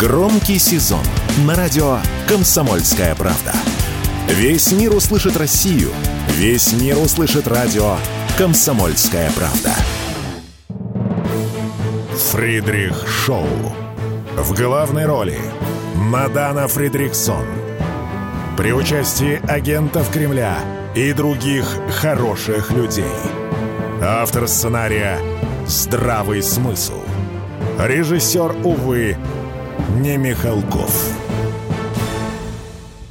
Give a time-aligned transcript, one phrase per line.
[0.00, 1.04] Громкий сезон
[1.44, 3.52] на радио «Комсомольская правда».
[4.28, 5.90] Весь мир услышит Россию.
[6.36, 7.96] Весь мир услышит радио
[8.38, 9.74] «Комсомольская правда».
[12.16, 13.46] Фридрих Шоу.
[14.38, 15.38] В главной роли
[15.94, 17.44] Мадана Фридриксон.
[18.56, 20.56] При участии агентов Кремля
[20.94, 21.66] и других
[22.00, 23.04] хороших людей.
[24.00, 25.18] Автор сценария
[25.66, 27.02] «Здравый смысл».
[27.78, 29.16] Режиссер, увы,
[30.00, 31.12] не Михалков.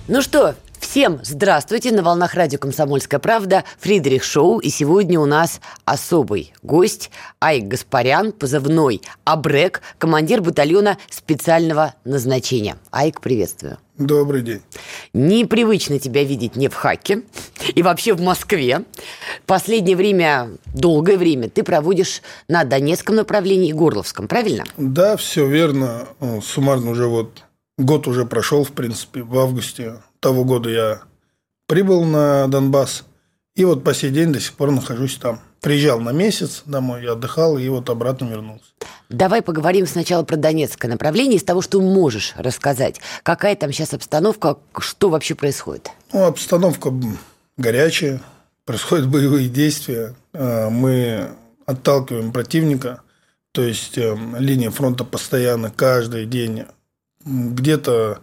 [0.07, 1.91] Ну что, Всем здравствуйте!
[1.91, 4.57] На волнах радио «Комсомольская правда» Фридрих Шоу.
[4.57, 12.77] И сегодня у нас особый гость Айк Гаспарян, позывной Абрек, командир батальона специального назначения.
[12.89, 13.77] Айк, приветствую.
[13.99, 14.61] Добрый день.
[15.13, 17.23] Непривычно тебя видеть не в Хаке
[17.75, 18.85] и вообще в Москве.
[19.45, 24.63] Последнее время, долгое время ты проводишь на Донецком направлении и Горловском, правильно?
[24.77, 26.07] Да, все верно.
[26.41, 27.43] Суммарно уже вот
[27.77, 31.01] год уже прошел, в принципе, в августе того года я
[31.67, 33.03] прибыл на Донбасс,
[33.55, 35.41] и вот по сей день до сих пор нахожусь там.
[35.61, 38.65] Приезжал на месяц домой, отдыхал, и вот обратно вернулся.
[39.09, 43.01] Давай поговорим сначала про Донецкое направление, из того, что можешь рассказать.
[43.23, 45.91] Какая там сейчас обстановка, что вообще происходит?
[46.13, 46.93] Ну, обстановка
[47.57, 48.21] горячая,
[48.65, 50.15] происходят боевые действия.
[50.33, 51.29] А, мы
[51.65, 53.01] отталкиваем противника,
[53.51, 56.65] то есть э, линия фронта постоянно, каждый день
[57.25, 58.19] где-то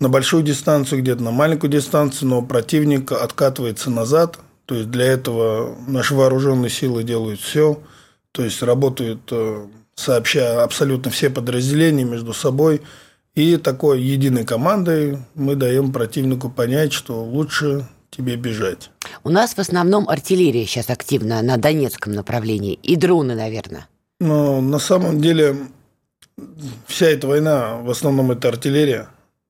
[0.00, 4.38] на большую дистанцию, где-то на маленькую дистанцию, но противник откатывается назад.
[4.66, 7.80] То есть для этого наши вооруженные силы делают все.
[8.32, 12.82] То есть работают э, сообща абсолютно все подразделения между собой.
[13.34, 18.90] И такой единой командой мы даем противнику понять, что лучше тебе бежать.
[19.24, 22.74] У нас в основном артиллерия сейчас активна на Донецком направлении.
[22.82, 23.88] И дроны, наверное.
[24.20, 25.56] Но на самом деле
[26.86, 29.08] вся эта война, в основном это артиллерия.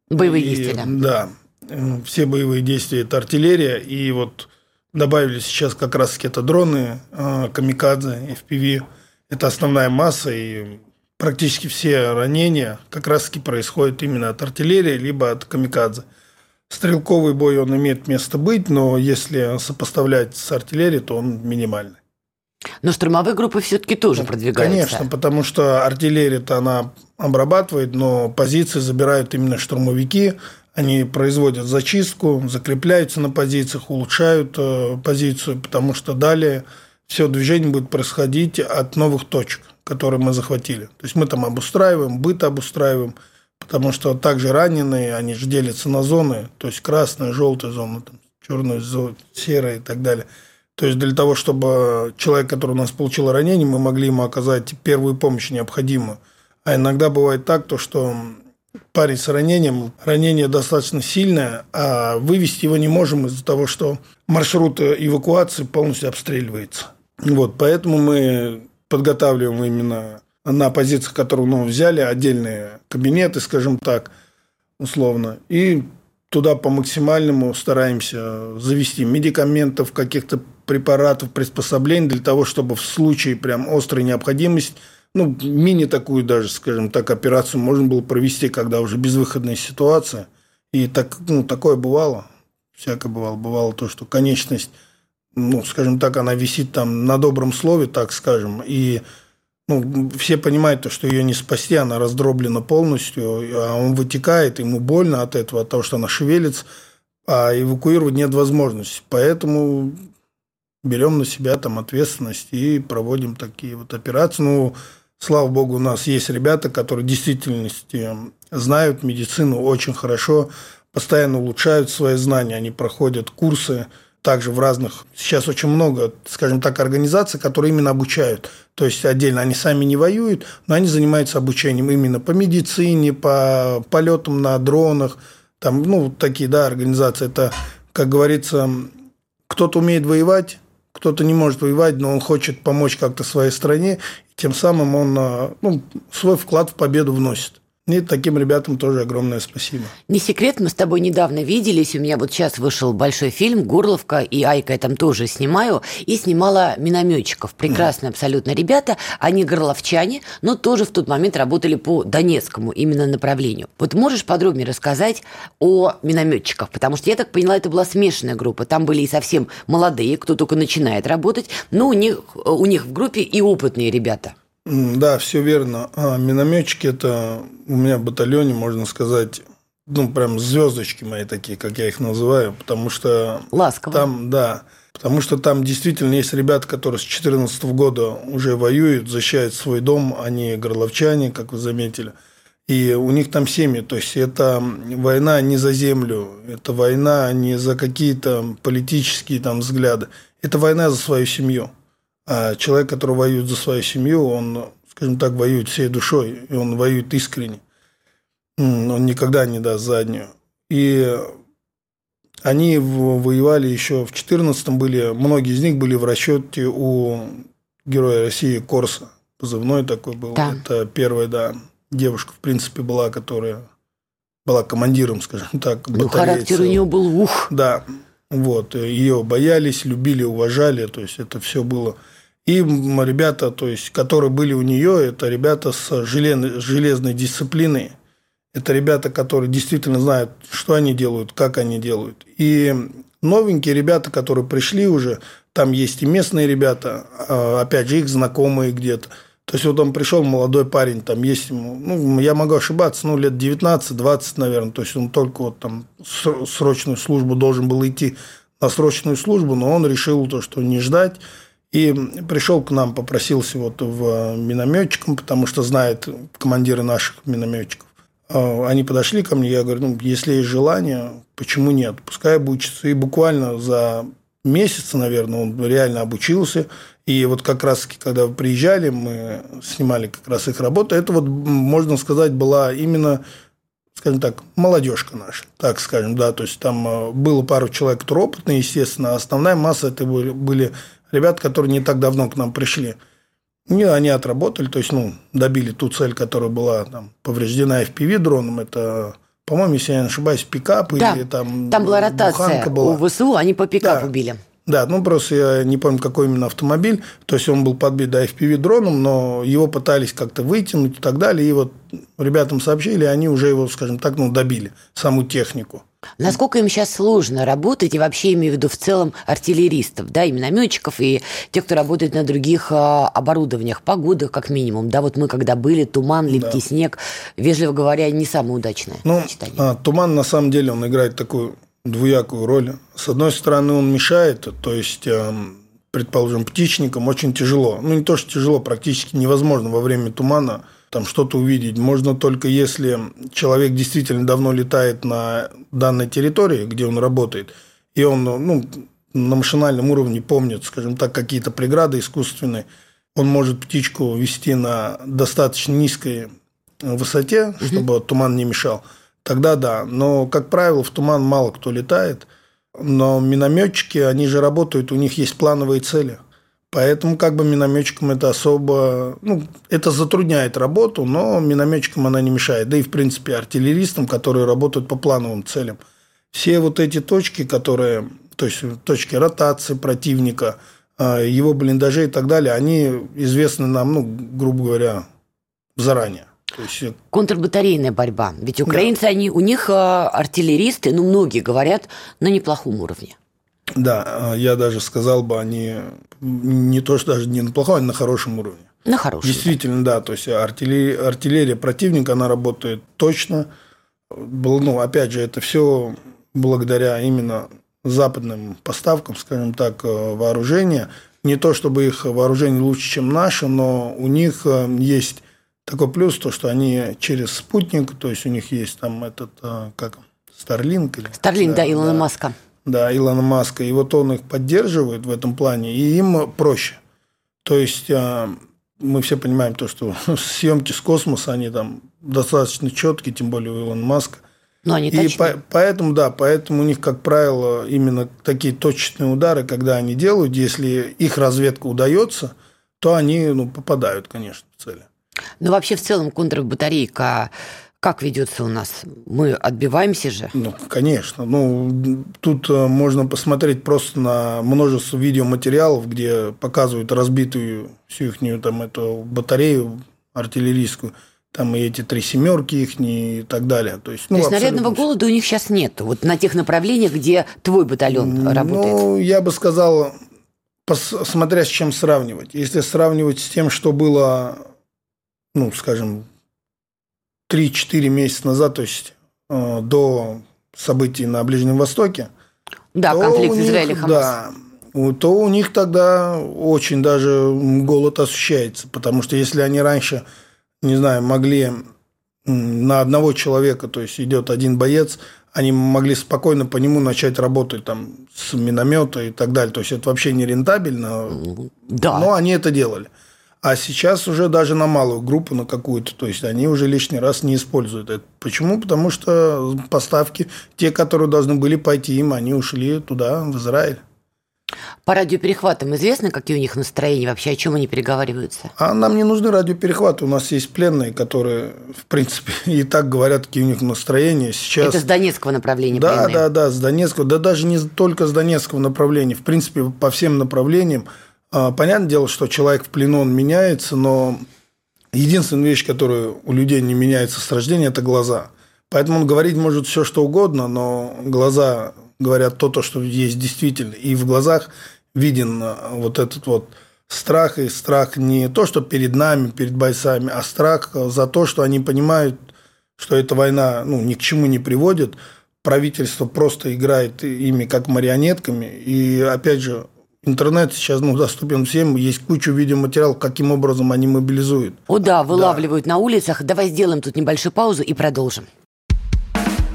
[0.09, 1.29] Боевые и, действия, да.
[1.61, 4.49] Да, все боевые действия– это артиллерия, и вот
[4.95, 8.83] добавили сейчас как раз-таки это дроны, а, камикадзе, FPV.
[9.29, 10.79] Это основная масса, и
[11.19, 16.05] практически все ранения как раз-таки происходят именно от артиллерии, либо от камикадзе.
[16.71, 21.99] Стрелковый бой, он имеет место быть, но если сопоставлять с артиллерией, то он минимальный.
[22.83, 24.63] Но штурмовые группы все-таки тоже ну, продвигаются.
[24.63, 30.35] Конечно, потому что артиллерия-то она обрабатывает, но позиции забирают именно штурмовики.
[30.75, 36.65] Они производят зачистку, закрепляются на позициях, улучшают э, позицию, потому что далее
[37.07, 40.87] все движение будет происходить от новых точек, которые мы захватили.
[40.87, 43.15] То есть мы там обустраиваем, быт обустраиваем,
[43.59, 48.19] потому что также раненые, они же делятся на зоны, то есть красная, желтая зона, там,
[48.47, 48.83] черная,
[49.33, 50.27] серая и так далее–
[50.75, 54.75] то есть для того, чтобы человек, который у нас получил ранение, мы могли ему оказать
[54.83, 56.19] первую помощь необходимую.
[56.65, 58.17] А иногда бывает так, то, что
[58.93, 64.81] парень с ранением, ранение достаточно сильное, а вывести его не можем из-за того, что маршрут
[64.81, 66.87] эвакуации полностью обстреливается.
[67.19, 74.11] Вот, поэтому мы подготавливаем именно на позициях, которые ну, взяли, отдельные кабинеты, скажем так,
[74.79, 75.85] условно, и
[76.29, 83.73] туда по максимальному стараемся завести медикаментов, каких-то препаратов, приспособлений для того, чтобы в случае прям
[83.73, 84.75] острой необходимости,
[85.15, 90.29] ну, мини такую даже, скажем так, операцию можно было провести, когда уже безвыходная ситуация.
[90.73, 92.27] И так, ну, такое бывало,
[92.75, 93.37] всякое бывало.
[93.37, 94.71] Бывало то, что конечность,
[95.37, 99.03] ну, скажем так, она висит там на добром слове, так скажем, и
[99.69, 103.25] ну, все понимают, то, что ее не спасти, она раздроблена полностью,
[103.55, 106.67] а он вытекает, ему больно от этого, от того, что она шевелится,
[107.27, 109.03] а эвакуировать нет возможности.
[109.09, 109.93] Поэтому
[110.83, 114.43] берем на себя там ответственность и проводим такие вот операции.
[114.43, 114.75] Ну,
[115.19, 118.11] слава богу, у нас есть ребята, которые в действительности
[118.51, 120.51] знают медицину очень хорошо,
[120.93, 123.87] постоянно улучшают свои знания, они проходят курсы,
[124.25, 128.49] также в разных, сейчас очень много, скажем так, организаций, которые именно обучают.
[128.75, 133.85] То есть отдельно они сами не воюют, но они занимаются обучением именно по медицине, по
[133.91, 135.19] полетам на дронах,
[135.59, 137.27] там, ну, такие, да, организации.
[137.27, 137.53] Это,
[137.93, 138.71] как говорится,
[139.47, 140.59] кто-то умеет воевать,
[140.95, 143.99] кто-то не может воевать, но он хочет помочь как-то своей стране,
[144.37, 147.61] тем самым он а, ну, свой вклад в победу вносит.
[147.87, 149.85] И таким ребятам тоже огромное спасибо.
[150.09, 151.95] Не секрет, мы с тобой недавно виделись.
[151.95, 155.83] У меня вот сейчас вышел большой фильм «Горловка», и Айка я там тоже снимаю.
[156.07, 157.53] И снимала минометчиков.
[157.53, 158.97] Прекрасные абсолютно ребята.
[159.21, 163.69] Они горловчане, но тоже в тот момент работали по Донецкому именно направлению.
[163.79, 165.23] Вот можешь подробнее рассказать
[165.59, 166.71] о минометчиках?
[166.71, 168.65] Потому что я так поняла, это была смешанная группа.
[168.65, 172.95] Там были и совсем молодые, кто только начинает работать, но у них, у них в
[172.95, 174.33] группе и опытные ребята.
[174.65, 175.91] Да, все верно.
[175.95, 179.43] А, минометчики это у меня в батальоне, можно сказать,
[179.87, 183.43] ну, прям звездочки мои такие, как я их называю, потому что...
[183.51, 183.93] Ласково.
[183.93, 184.63] Там, да,
[184.95, 190.17] потому что там действительно есть ребята, которые с 2014 года уже воюют, защищают свой дом,
[190.19, 192.15] они горловчане, как вы заметили.
[192.67, 197.59] И у них там семьи, то есть это война не за землю, это война не
[197.59, 200.09] за какие-то политические там взгляды,
[200.41, 201.71] это война за свою семью.
[202.27, 206.77] А человек, который воюет за свою семью, он, скажем так, воюет всей душой, и он
[206.77, 207.61] воюет искренне.
[208.57, 210.29] Он никогда не даст заднюю.
[210.71, 211.17] И
[212.43, 217.29] они воевали еще в 14-м были, многие из них были в расчете у
[217.85, 219.11] героя России Корса.
[219.39, 220.35] Позывной такой был.
[220.35, 220.55] Да.
[220.55, 221.55] Это первая, да,
[221.91, 223.63] девушка, в принципе, была, которая
[224.47, 227.49] была командиром, скажем так, Ну, характер у нее был ух.
[227.51, 227.85] Да,
[228.31, 231.97] вот, ее боялись, любили, уважали, то есть это все было
[232.47, 237.93] и ребята, то есть, которые были у нее, это ребята с железной, железной дисциплиной.
[238.53, 242.25] Это ребята, которые действительно знают, что они делают, как они делают.
[242.37, 242.75] И
[243.23, 245.21] новенькие ребята, которые пришли уже,
[245.53, 249.09] там есть и местные ребята, а, опять же, их знакомые где-то.
[249.47, 253.17] То есть, вот он пришел, молодой парень, там есть ему, ну, я могу ошибаться, ну,
[253.17, 254.73] лет 19-20, наверное.
[254.73, 258.17] То есть, он только вот там срочную службу должен был идти
[258.61, 261.17] на срочную службу, но он решил то, что не ждать,
[261.75, 261.93] и
[262.29, 267.89] пришел к нам, попросился вот в минометчиком, потому что знает командиры наших минометчиков.
[268.29, 271.97] А, они подошли ко мне, я говорю, ну, если есть желание, почему нет?
[272.07, 272.87] Пускай обучится.
[272.87, 274.07] И буквально за
[274.45, 276.69] месяц, наверное, он реально обучился.
[277.07, 280.95] И вот как раз, когда приезжали, мы снимали как раз их работу.
[280.95, 283.25] Это вот, можно сказать, была именно
[283.95, 288.27] скажем так, молодежка наша, так скажем, да, то есть там а, было пару человек, которые
[288.27, 290.73] опытные, естественно, а основная масса это были, были
[291.15, 292.97] ребят, которые не так давно к нам пришли.
[293.69, 298.61] И они отработали, то есть, ну, добили ту цель, которая была там, повреждена FPV дроном.
[298.61, 299.17] Это,
[299.47, 302.93] по-моему, если я не ошибаюсь, пикап да, или там Там была ротация была.
[302.93, 304.13] у ВСУ, они по пикапу да.
[304.13, 304.37] били.
[304.67, 307.03] Да, ну просто я не помню, какой именно автомобиль.
[307.27, 311.19] То есть он был подбит до FPV дроном, но его пытались как-то вытянуть и так
[311.19, 311.49] далее.
[311.49, 311.73] И вот
[312.19, 315.83] ребятам сообщили, они уже его, скажем так, ну, добили, саму технику.
[316.19, 320.33] Насколько им сейчас сложно работать, и вообще имею в виду в целом артиллеристов, да, и
[320.33, 325.29] минометчиков, и тех, кто работает на других а, оборудованиях, погодах как минимум, да, вот мы
[325.29, 326.67] когда были, туман, липкий да.
[326.67, 326.99] снег,
[327.37, 329.23] вежливо говоря, не самое удачное ну,
[329.59, 332.77] А, туман, на самом деле, он играет такую двуякую роль.
[332.95, 335.59] С одной стороны, он мешает, то есть эм,
[335.95, 337.79] предположим, птичникам очень тяжело.
[337.81, 341.79] Ну, не то, что тяжело, практически невозможно во время тумана там что-то увидеть.
[341.79, 342.99] Можно только если
[343.33, 347.55] человек действительно давно летает на данной территории, где он работает,
[347.95, 348.65] и он ну,
[349.13, 352.67] на машинальном уровне помнит, скажем так, какие-то преграды искусственные,
[353.15, 356.29] он может птичку вести на достаточно низкой
[356.81, 358.83] высоте, чтобы туман не мешал.
[359.23, 359.85] Тогда да.
[359.85, 362.27] Но, как правило, в туман мало кто летает.
[362.79, 366.19] Но минометчики, они же работают, у них есть плановые цели.
[366.71, 369.17] Поэтому как бы минометчикам это особо...
[369.23, 372.69] Ну, это затрудняет работу, но минометчикам она не мешает.
[372.69, 375.79] Да и, в принципе, артиллеристам, которые работают по плановым целям.
[376.33, 378.09] Все вот эти точки, которые...
[378.35, 380.57] То есть, точки ротации противника,
[380.99, 385.07] а, его блиндажей и так далее, они известны нам, ну, грубо говоря,
[385.77, 386.27] заранее.
[386.63, 386.97] Есть...
[387.11, 388.35] Контрбатарейная борьба.
[388.39, 389.09] Ведь украинцы, да.
[389.09, 391.89] они, у них а, артиллеристы, ну, многие говорят,
[392.21, 393.17] на неплохом уровне.
[393.75, 395.77] Да, а, я даже сказал бы, они
[396.21, 398.67] не то, что даже не на плохом, а на хорошем уровне.
[398.85, 399.31] На хорошем.
[399.31, 400.01] Действительно, да.
[400.01, 403.49] То есть артиллерия, артиллерия противника, она работает точно.
[404.11, 405.95] Ну, опять же, это все
[406.35, 407.49] благодаря именно
[407.83, 410.89] западным поставкам, скажем так, э, вооружения.
[411.23, 415.23] Не то, чтобы их вооружение лучше, чем наше, но у них э, есть
[415.65, 419.71] такой плюс, то, что они через спутник, то есть у них есть там этот, э,
[419.77, 419.99] как,
[420.37, 420.99] Старлинг.
[421.13, 421.99] Старлинг, да, да Илона да.
[421.99, 426.77] Маска да, Илона Маска, и вот он их поддерживает в этом плане, и им проще.
[427.43, 428.31] То есть а,
[428.79, 433.67] мы все понимаем то, что съемки с космоса, они там достаточно четкие, тем более у
[433.67, 434.19] Илона Маска.
[434.65, 439.45] Но они и по, поэтому, да, поэтому у них, как правило, именно такие точечные удары,
[439.45, 442.35] когда они делают, если их разведка удается,
[442.79, 444.85] то они ну, попадают, конечно, в цели.
[445.41, 447.31] Ну, вообще, в целом, контрбатарейка
[447.85, 448.81] как ведется у нас?
[449.05, 450.31] Мы отбиваемся же?
[450.33, 451.27] Ну, конечно.
[451.27, 458.63] Ну, тут э, можно посмотреть просто на множество видеоматериалов, где показывают разбитую всю их там
[458.63, 459.83] эту батарею
[460.15, 460.95] артиллерийскую
[461.31, 463.79] там и эти три семерки их и так далее.
[463.83, 466.93] То есть, ну, То есть снарядного голода у них сейчас нет, вот на тех направлениях,
[466.93, 468.73] где твой батальон работает?
[468.73, 469.93] Ну, я бы сказал,
[470.73, 472.31] смотря с чем сравнивать.
[472.33, 474.39] Если сравнивать с тем, что было
[475.35, 476.05] ну, скажем,
[477.31, 478.95] 3-4 месяца назад, то есть
[479.31, 480.21] э, до
[480.55, 482.09] событий на Ближнем Востоке.
[482.75, 483.91] Да, конфликт Израиля Хамас.
[483.91, 484.35] Да,
[484.99, 488.69] то у них тогда очень даже голод ощущается.
[488.69, 490.05] Потому что если они раньше,
[490.63, 491.51] не знаю, могли
[492.25, 494.99] на одного человека, то есть идет один боец,
[495.33, 499.53] они могли спокойно по нему начать работать там с миномета и так далее.
[499.53, 501.11] То есть это вообще не рентабельно,
[501.69, 501.99] да.
[501.99, 502.89] но они это делали.
[503.45, 507.23] А сейчас уже даже на малую группу, на какую-то, то есть они уже лишний раз
[507.23, 508.03] не используют это.
[508.19, 508.59] Почему?
[508.59, 513.81] Потому что поставки, те, которые должны были пойти им, они ушли туда, в Израиль.
[514.87, 518.51] По радиоперехватам известно, какие у них настроения, вообще о чем они переговариваются?
[518.57, 520.07] А нам не нужны радиоперехваты.
[520.07, 524.33] У нас есть пленные, которые, в принципе, и так говорят, какие у них настроения.
[524.33, 524.69] Сейчас...
[524.69, 526.15] Это с Донецкого направления Да, пленные.
[526.15, 527.05] да, да, с Донецкого.
[527.07, 529.15] Да даже не только с Донецкого направления.
[529.15, 530.87] В принципе, по всем направлениям.
[531.37, 534.21] А, понятное дело, что человек в плену, он меняется, но
[534.93, 538.31] единственная вещь, которая у людей не меняется с рождения, это глаза.
[538.71, 543.73] Поэтому он говорить может все, что угодно, но глаза говорят то, то, что есть действительно.
[543.73, 544.51] И в глазах
[544.95, 546.51] виден э, вот этот вот
[546.87, 551.43] страх, и страх не то, что перед нами, перед бойцами, а страх за то, что
[551.43, 552.15] они понимают,
[552.77, 554.95] что эта война ну, ни к чему не приводит,
[555.43, 559.67] правительство просто играет ими как марионетками, и опять же,
[560.07, 564.55] Интернет сейчас ну, доступен всем, есть куча видеоматериалов, каким образом они мобилизуют.
[564.67, 565.71] О да, вылавливают да.
[565.71, 566.23] на улицах.
[566.23, 568.27] Давай сделаем тут небольшую паузу и продолжим.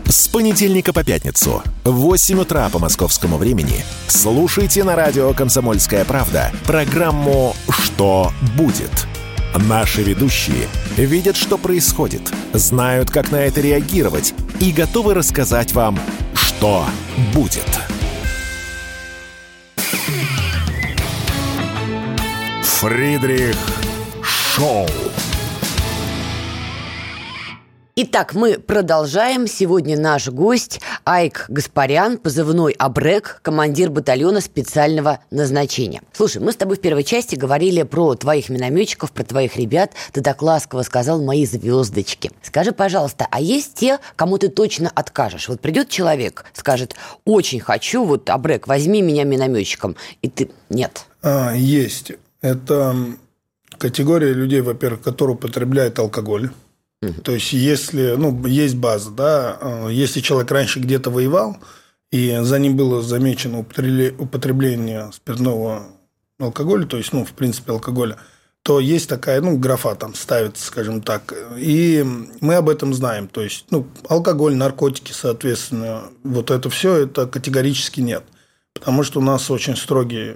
[0.05, 6.51] С понедельника по пятницу в 8 утра по московскому времени слушайте на радио «Комсомольская правда»
[6.65, 9.07] программу «Что будет?».
[9.55, 12.21] Наши ведущие видят, что происходит,
[12.53, 15.99] знают, как на это реагировать и готовы рассказать вам,
[16.33, 16.85] что
[17.33, 17.98] будет.
[22.79, 23.57] Фридрих
[24.23, 24.85] Шоу.
[27.97, 29.47] Итак, мы продолжаем.
[29.47, 36.01] Сегодня наш гость Айк Гаспарян, позывной Абрек, командир батальона специального назначения.
[36.13, 39.91] Слушай, мы с тобой в первой части говорили про твоих минометчиков, про твоих ребят.
[40.13, 42.31] Ты так ласково сказал «мои звездочки».
[42.41, 45.49] Скажи, пожалуйста, а есть те, кому ты точно откажешь?
[45.49, 46.95] Вот придет человек, скажет
[47.25, 51.03] «очень хочу, вот, Абрек, возьми меня минометчиком», и ты «нет».
[51.21, 52.13] А, есть.
[52.41, 52.95] Это
[53.77, 56.49] категория людей, во-первых, которые употребляют алкоголь
[57.23, 61.57] то есть, если, ну, есть база, да, э, если человек раньше где-то воевал,
[62.11, 65.83] и за ним было замечено употребление спиртного
[66.39, 68.17] алкоголя, то есть, ну, в принципе, алкоголя,
[68.63, 71.33] то есть такая, ну, графа там ставится, скажем так.
[71.57, 72.05] И
[72.41, 73.29] мы об этом знаем.
[73.29, 78.23] То есть, ну, алкоголь, наркотики, соответственно, вот это все, это категорически нет.
[78.73, 80.35] Потому что у нас очень строгий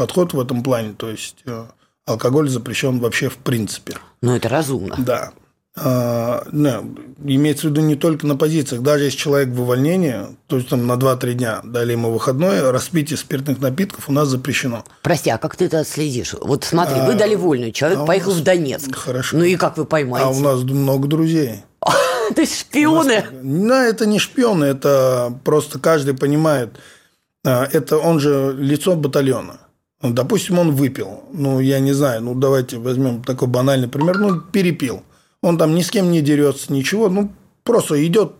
[0.00, 0.94] подход в этом плане.
[0.96, 1.66] То есть, э,
[2.06, 3.98] алкоголь запрещен вообще в принципе.
[4.22, 4.96] Ну, это разумно.
[4.98, 5.32] Да.
[5.76, 6.82] А, да,
[7.22, 8.80] имеется в виду не только на позициях.
[8.80, 10.16] Даже если человек в увольнении,
[10.46, 14.84] то есть там на 2-3 дня дали ему выходной, распитие спиртных напитков у нас запрещено.
[15.02, 16.34] Прости, а как ты это отследишь?
[16.40, 18.40] Вот смотри, а, вы дали вольную, человек а поехал нас...
[18.40, 18.96] в Донецк.
[18.96, 19.36] Хорошо.
[19.36, 20.26] Ну и как вы поймаете?
[20.26, 21.62] А у нас много друзей.
[22.34, 23.26] То есть шпионы?
[23.42, 26.70] Да, это не шпионы, это просто каждый понимает.
[27.44, 29.60] А, это он же лицо батальона.
[30.02, 31.24] Допустим, он выпил.
[31.32, 34.18] Ну, я не знаю, ну, давайте возьмем такой банальный пример.
[34.18, 35.02] Ну, перепил
[35.42, 37.32] он там ни с кем не дерется, ничего, ну,
[37.64, 38.32] просто идет,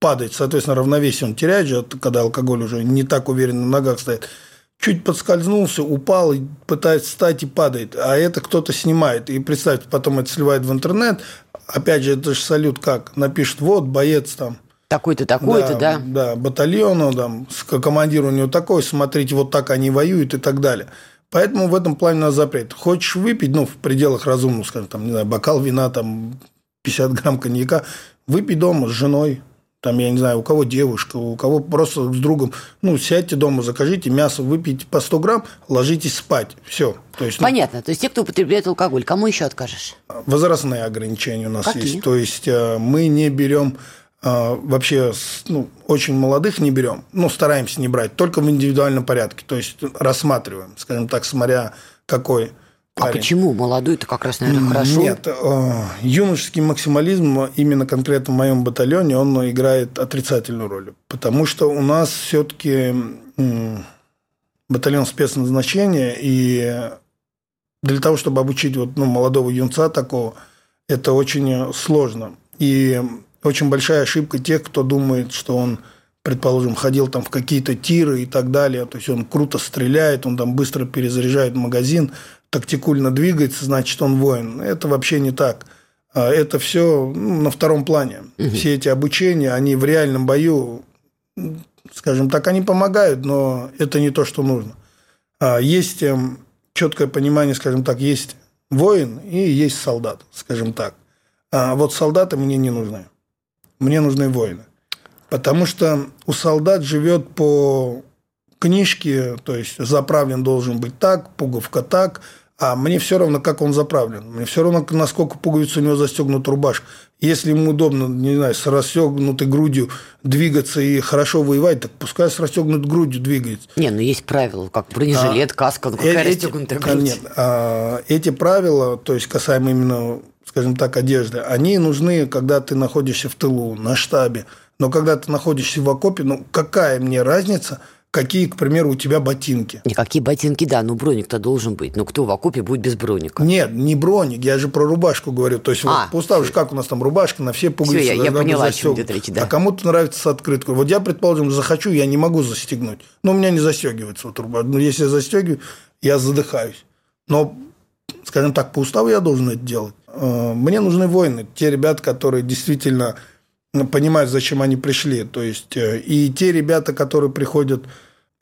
[0.00, 4.28] падает, соответственно, равновесие он теряет же, когда алкоголь уже не так уверенно на ногах стоит.
[4.80, 6.34] Чуть подскользнулся, упал,
[6.66, 7.96] пытается встать и падает.
[7.96, 9.30] А это кто-то снимает.
[9.30, 11.22] И представьте, потом это сливает в интернет.
[11.68, 13.16] Опять же, это же салют как?
[13.16, 14.58] Напишет, вот, боец там
[14.94, 16.00] такой-то, такой-то, да, да?
[16.04, 17.48] Да, батальона, там,
[17.82, 20.86] командир у него такой, смотрите, вот так они воюют и так далее.
[21.30, 22.72] Поэтому в этом плане у нас запрет.
[22.72, 26.38] Хочешь выпить, ну, в пределах разумного, скажем, там, не знаю, бокал вина, там,
[26.82, 27.84] 50 грамм коньяка,
[28.28, 29.42] выпей дома с женой,
[29.80, 33.62] там, я не знаю, у кого девушка, у кого просто с другом, ну, сядьте дома,
[33.62, 36.96] закажите мясо, выпейте по 100 грамм, ложитесь спать, все.
[37.18, 39.96] То есть, ну, Понятно, то есть те, кто употребляет алкоголь, кому еще откажешь?
[40.26, 41.82] Возрастные ограничения у нас Какие?
[41.82, 43.76] есть, то есть э, мы не берем
[44.24, 45.12] вообще
[45.48, 49.76] ну, очень молодых не берем, ну, стараемся не брать, только в индивидуальном порядке, то есть
[49.98, 51.74] рассматриваем, скажем так, смотря
[52.06, 52.52] какой
[52.96, 53.16] а парень.
[53.16, 53.52] А почему?
[53.52, 55.00] Молодой это как раз, наверное, хорошо.
[55.00, 61.70] Нет, э, юношеский максимализм именно конкретно в моем батальоне, он играет отрицательную роль, потому что
[61.70, 62.94] у нас все-таки
[64.68, 66.90] батальон спецназначения, и
[67.82, 70.34] для того, чтобы обучить вот, ну, молодого юнца такого,
[70.88, 72.36] это очень сложно.
[72.58, 73.02] И
[73.44, 75.78] очень большая ошибка тех, кто думает, что он,
[76.22, 78.86] предположим, ходил там в какие-то тиры и так далее.
[78.86, 82.12] То есть он круто стреляет, он там быстро перезаряжает магазин.
[82.50, 84.60] тактикульно двигается, значит, он воин.
[84.60, 85.66] Это вообще не так.
[86.14, 88.22] А это все ну, на втором плане.
[88.38, 88.50] Угу.
[88.50, 90.82] Все эти обучения, они в реальном бою,
[91.92, 94.74] скажем так, они помогают, но это не то, что нужно.
[95.40, 96.38] А есть эм,
[96.72, 98.36] четкое понимание, скажем так, есть
[98.70, 100.94] воин и есть солдат, скажем так.
[101.50, 103.06] А вот солдаты мне не нужны.
[103.84, 104.62] Мне нужны воины.
[105.28, 108.02] Потому что у солдат живет по
[108.58, 112.22] книжке, то есть заправлен должен быть так, пуговка так,
[112.58, 114.24] а мне все равно, как он заправлен.
[114.30, 116.86] Мне все равно, насколько пуговица у него застегнута рубашка.
[117.20, 119.90] Если ему удобно, не знаю, с расстегнутой грудью
[120.22, 123.68] двигаться и хорошо воевать, так пускай с расстегнутой грудью двигается.
[123.76, 127.02] Не, ну есть правила, как бронежилет, а, каска, ну какая расстегнутая грудь?
[127.02, 132.74] Нет, а, эти правила, то есть касаемо именно, скажем так, одежды, они нужны, когда ты
[132.74, 134.46] находишься в тылу, на штабе.
[134.78, 137.80] Но когда ты находишься в окопе, ну какая мне разница–
[138.14, 139.82] какие, к примеру, у тебя ботинки.
[139.84, 141.96] Никакие ботинки, да, но броник-то должен быть.
[141.96, 143.42] Но кто в окопе будет без броника?
[143.42, 145.58] Нет, не броник, я же про рубашку говорю.
[145.58, 148.04] То есть, а, вот, поставишь, как у нас там рубашка, на все пуговицы.
[148.04, 149.42] Все, я, я поняла, о чем идет речь, да.
[149.42, 150.76] А кому-то нравится с открыткой.
[150.76, 153.00] Вот я, предположим, захочу, я не могу застегнуть.
[153.24, 154.68] Но у меня не застегивается вот рубашка.
[154.68, 155.58] Но если я застегиваю,
[156.00, 156.84] я задыхаюсь.
[157.26, 157.56] Но,
[158.22, 159.94] скажем так, по уставу я должен это делать.
[160.14, 163.16] Э, мне нужны воины, те ребята, которые действительно
[163.90, 165.24] понимают, зачем они пришли.
[165.24, 167.84] То есть, э, и те ребята, которые приходят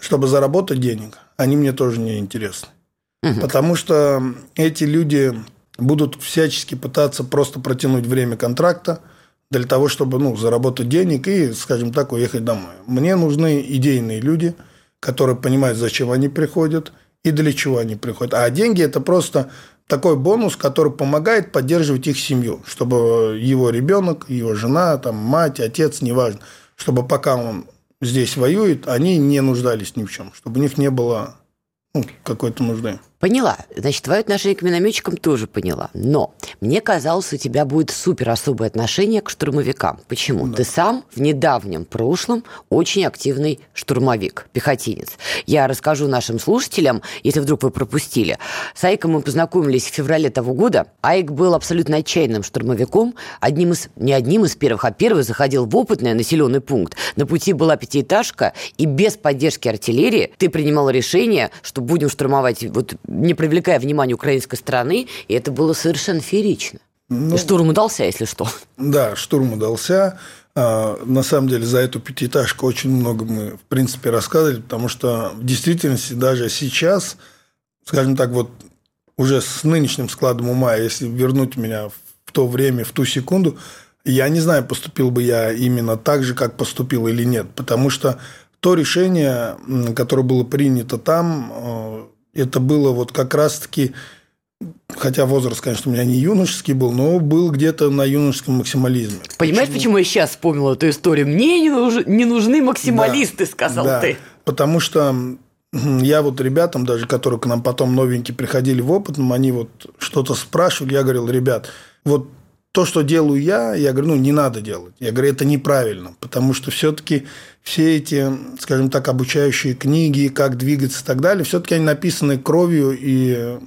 [0.02, 2.68] чтобы заработать денег, они мне тоже не интересны.
[3.22, 3.40] Угу.
[3.40, 4.20] Потому что
[4.56, 5.32] эти люди
[5.78, 9.00] будут всячески пытаться просто протянуть время контракта
[9.50, 12.72] для того, чтобы ну, заработать денег и, скажем так, уехать домой.
[12.86, 14.56] Мне нужны идейные люди,
[14.98, 18.34] которые понимают, зачем они приходят и для чего они приходят.
[18.34, 19.50] А деньги– это просто
[19.92, 26.00] такой бонус, который помогает поддерживать их семью, чтобы его ребенок, его жена, там, мать, отец,
[26.00, 26.40] неважно,
[26.76, 27.66] чтобы пока он
[28.00, 31.36] здесь воюет, они не нуждались ни в чем, чтобы у них не было
[31.94, 33.00] ну, какой-то нужды.
[33.22, 33.56] Поняла.
[33.76, 35.90] Значит, твое отношение к минометчикам тоже поняла.
[35.94, 40.00] Но мне казалось, у тебя будет супер особое отношение к штурмовикам.
[40.08, 40.48] Почему?
[40.48, 40.56] Да.
[40.56, 45.10] Ты сам в недавнем прошлом очень активный штурмовик, пехотинец.
[45.46, 48.38] Я расскажу нашим слушателям, если вдруг вы пропустили.
[48.74, 50.88] С Айком мы познакомились в феврале того года.
[51.00, 53.14] Айк был абсолютно отчаянным штурмовиком.
[53.38, 56.96] Одним из, не одним из первых, а первый заходил в опытный населенный пункт.
[57.14, 62.96] На пути была пятиэтажка, и без поддержки артиллерии ты принимал решение, что будем штурмовать вот
[63.12, 66.80] не привлекая внимания украинской стороны, и это было совершенно феерично.
[67.08, 68.48] Ну, штурм удался, если что.
[68.78, 70.18] Да, штурм удался.
[70.54, 75.32] А, на самом деле за эту пятиэтажку очень много мы, в принципе, рассказывали, потому что
[75.34, 77.16] в действительности даже сейчас,
[77.84, 78.50] скажем так, вот
[79.16, 81.88] уже с нынешним складом ума, если вернуть меня
[82.24, 83.58] в то время, в ту секунду,
[84.04, 88.18] я не знаю, поступил бы я именно так же, как поступил или нет, потому что
[88.60, 89.56] то решение,
[89.94, 93.92] которое было принято там, э, это было вот как раз-таки,
[94.88, 99.20] хотя возраст, конечно, у меня не юношеский был, но был где-то на юношеском максимализме.
[99.38, 101.26] Понимаешь, почему, почему я сейчас вспомнила эту историю?
[101.26, 102.06] Мне не, нуж...
[102.06, 104.16] не нужны максималисты, да, сказал да, ты.
[104.44, 105.14] Потому что
[105.72, 110.34] я вот ребятам, даже которые к нам потом новенькие приходили в опытном, они вот что-то
[110.34, 111.68] спрашивали, я говорил, ребят,
[112.04, 112.28] вот
[112.72, 114.94] то, что делаю я, я говорю, ну, не надо делать.
[114.98, 117.26] Я говорю, это неправильно, потому что все-таки
[117.62, 122.96] все эти, скажем так, обучающие книги, как двигаться и так далее, все-таки они написаны кровью
[122.98, 123.58] и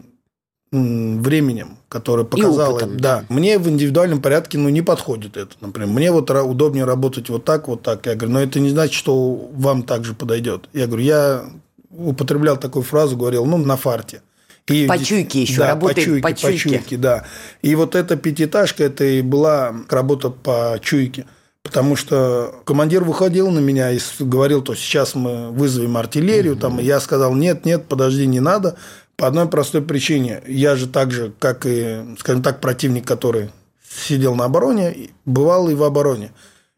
[0.71, 2.79] временем, которое показало.
[2.79, 3.23] И да.
[3.29, 5.89] Мне в индивидуальном порядке ну, не подходит это, например.
[5.89, 8.05] Мне вот удобнее работать вот так, вот так.
[8.07, 10.67] Я говорю, но это не значит, что вам также подойдет.
[10.73, 11.45] Я говорю, я
[11.91, 14.21] употреблял такую фразу, говорил, ну, на фарте.
[14.67, 16.53] И, по чуйке еще, да, работает по чуйке.
[16.53, 17.25] По чуйке, да.
[17.61, 21.25] И вот эта пятиэтажка, это и была работа по чуйке.
[21.61, 26.53] Потому что командир выходил на меня и говорил, то сейчас мы вызовем артиллерию.
[26.53, 26.61] Угу.
[26.61, 28.75] Там, и я сказал, нет, нет, подожди, не надо.
[29.17, 30.41] По одной простой причине.
[30.47, 33.49] Я же так же, как и, скажем так, противник, который
[33.87, 36.31] сидел на обороне, бывал и в обороне.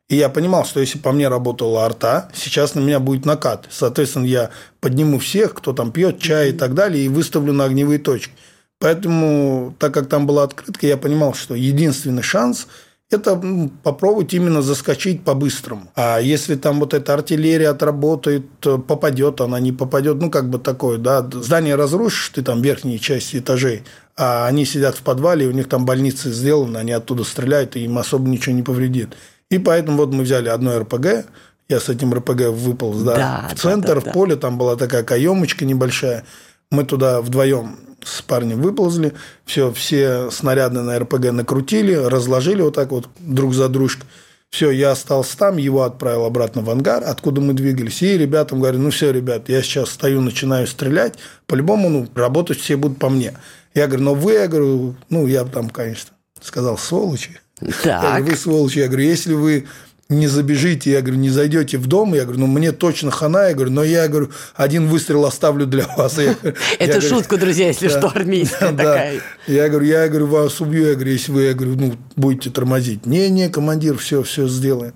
[0.10, 3.68] И я понимал, что если по мне работала арта, сейчас на меня будет накат.
[3.70, 8.00] Соответственно, я подниму всех, кто там пьет чай и так далее, и выставлю на огневые
[8.00, 8.32] точки.
[8.80, 12.68] Поэтому, так как там была открытка, я понимал, что единственный шанс–
[13.10, 13.42] это
[13.84, 15.90] попробовать именно заскочить по-быстрому.
[15.96, 20.98] А если там вот эта артиллерия отработает, попадет, она не попадет, ну, как бы такое,
[20.98, 23.84] да, здание разрушишь, ты там верхние части этажей,
[24.18, 27.98] а они сидят в подвале, у них там больницы сделаны, они оттуда стреляют, и им
[27.98, 29.16] особо ничего не повредит.
[29.50, 31.26] И поэтому вот мы взяли одно РПГ,
[31.70, 34.76] я с этим РПГ выполз да, да, в центр, да, да, в поле, там была
[34.76, 36.26] такая каемочка небольшая,
[36.72, 39.14] мы туда вдвоем с парнем выползли,
[39.46, 44.08] все, все снаряды на РПГ накрутили, разложили вот так вот друг за дружкой.
[44.50, 48.02] Все, я остался там, его отправил обратно в ангар, откуда мы двигались.
[48.02, 51.16] И ребятам говорю, ну все, ребят, я сейчас стою, начинаю стрелять.
[51.48, 53.34] По-любому, ну, работать все будут по мне.
[53.74, 57.42] Я говорю, ну вы, я говорю, ну я там, конечно, сказал, сволочи.
[57.60, 57.86] Так.
[57.86, 58.80] Я говорю, вы сволочи.
[58.80, 59.66] Я говорю, если вы
[60.10, 63.54] не забежите, я говорю, не зайдете в дом, я говорю, ну мне точно хана, я
[63.54, 66.18] говорю, но я говорю, один выстрел оставлю для вас.
[66.80, 69.22] Это шутка, друзья, если что, армейская такая.
[69.48, 73.06] Я говорю, я говорю, вас убью, я говорю, если вы, я говорю, ну будете тормозить.
[73.06, 74.94] Не, не, командир, все, все сделаем.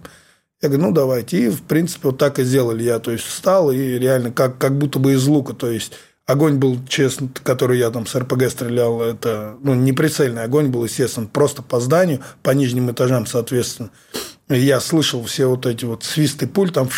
[0.61, 1.45] Я говорю, ну давайте.
[1.45, 2.83] И, в принципе, вот так и сделали.
[2.83, 5.53] Я, то есть, встал и реально как, как будто бы из лука.
[5.53, 5.93] То есть,
[6.31, 10.83] огонь был, честно, который я там с РПГ стрелял, это, ну, не прицельный огонь был,
[10.83, 13.91] естественно, просто по зданию, по нижним этажам, соответственно.
[14.49, 16.89] Я слышал все вот эти вот свисты пуль, там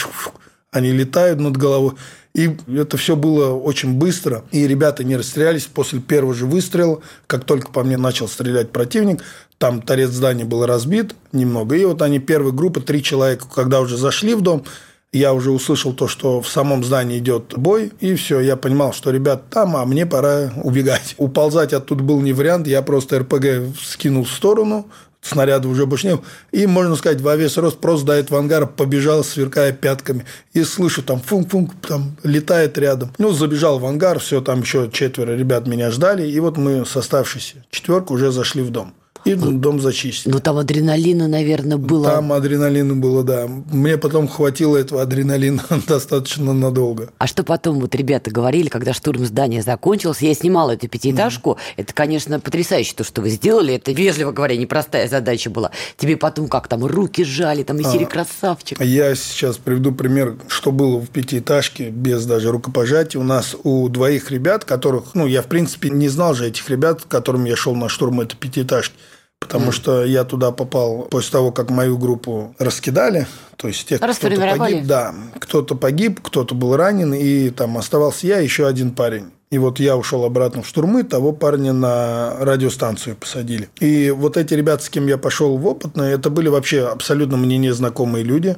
[0.71, 1.93] они летают над головой.
[2.33, 4.43] И это все было очень быстро.
[4.51, 6.99] И ребята не расстрелялись после первого же выстрела.
[7.27, 9.21] Как только по мне начал стрелять противник,
[9.59, 11.75] там торец здания был разбит немного.
[11.75, 14.65] И вот они, первая группа, три человека, когда уже зашли в дом,
[15.13, 19.11] я уже услышал то, что в самом здании идет бой, и все, я понимал, что
[19.11, 21.15] ребят там, а мне пора убегать.
[21.17, 24.87] Уползать оттуда был не вариант, я просто РПГ скинул в сторону,
[25.21, 26.25] снаряда уже больше не было.
[26.51, 30.25] И, можно сказать, во весь рост просто до этого ангара побежал, сверкая пятками.
[30.53, 33.11] И слышу, там функ-функ, там летает рядом.
[33.17, 36.27] Ну, забежал в ангар, все, там еще четверо ребят меня ждали.
[36.27, 38.93] И вот мы с оставшейся четверкой уже зашли в дом.
[39.25, 40.33] И дом зачистили.
[40.33, 42.09] Ну, там адреналина, наверное, было.
[42.09, 43.47] Там адреналина было, да.
[43.47, 47.09] Мне потом хватило этого адреналина достаточно надолго.
[47.17, 50.25] А что потом вот ребята говорили, когда штурм здания закончился?
[50.25, 51.51] Я снимала эту пятиэтажку.
[51.51, 51.57] Mm.
[51.77, 53.75] Это, конечно, потрясающе то, что вы сделали.
[53.75, 55.71] Это, вежливо говоря, непростая задача была.
[55.97, 58.81] Тебе потом как там руки сжали, там и серии а, красавчик.
[58.81, 63.19] Я сейчас приведу пример, что было в пятиэтажке без даже рукопожатия.
[63.19, 67.03] У нас у двоих ребят, которых, ну, я, в принципе, не знал же этих ребят,
[67.07, 68.93] которым я шел на штурм этой пятиэтажки
[69.43, 69.71] потому mm.
[69.73, 73.27] что я туда попал после того, как мою группу раскидали,
[73.57, 78.39] то есть тех, кто-то погиб, да, кто-то погиб, кто-то был ранен, и там оставался я,
[78.39, 79.31] еще один парень.
[79.51, 83.69] И вот я ушел обратно в штурмы, того парня на радиостанцию посадили.
[83.81, 87.57] И вот эти ребята, с кем я пошел в опытное, это были вообще абсолютно мне
[87.57, 88.55] незнакомые люди.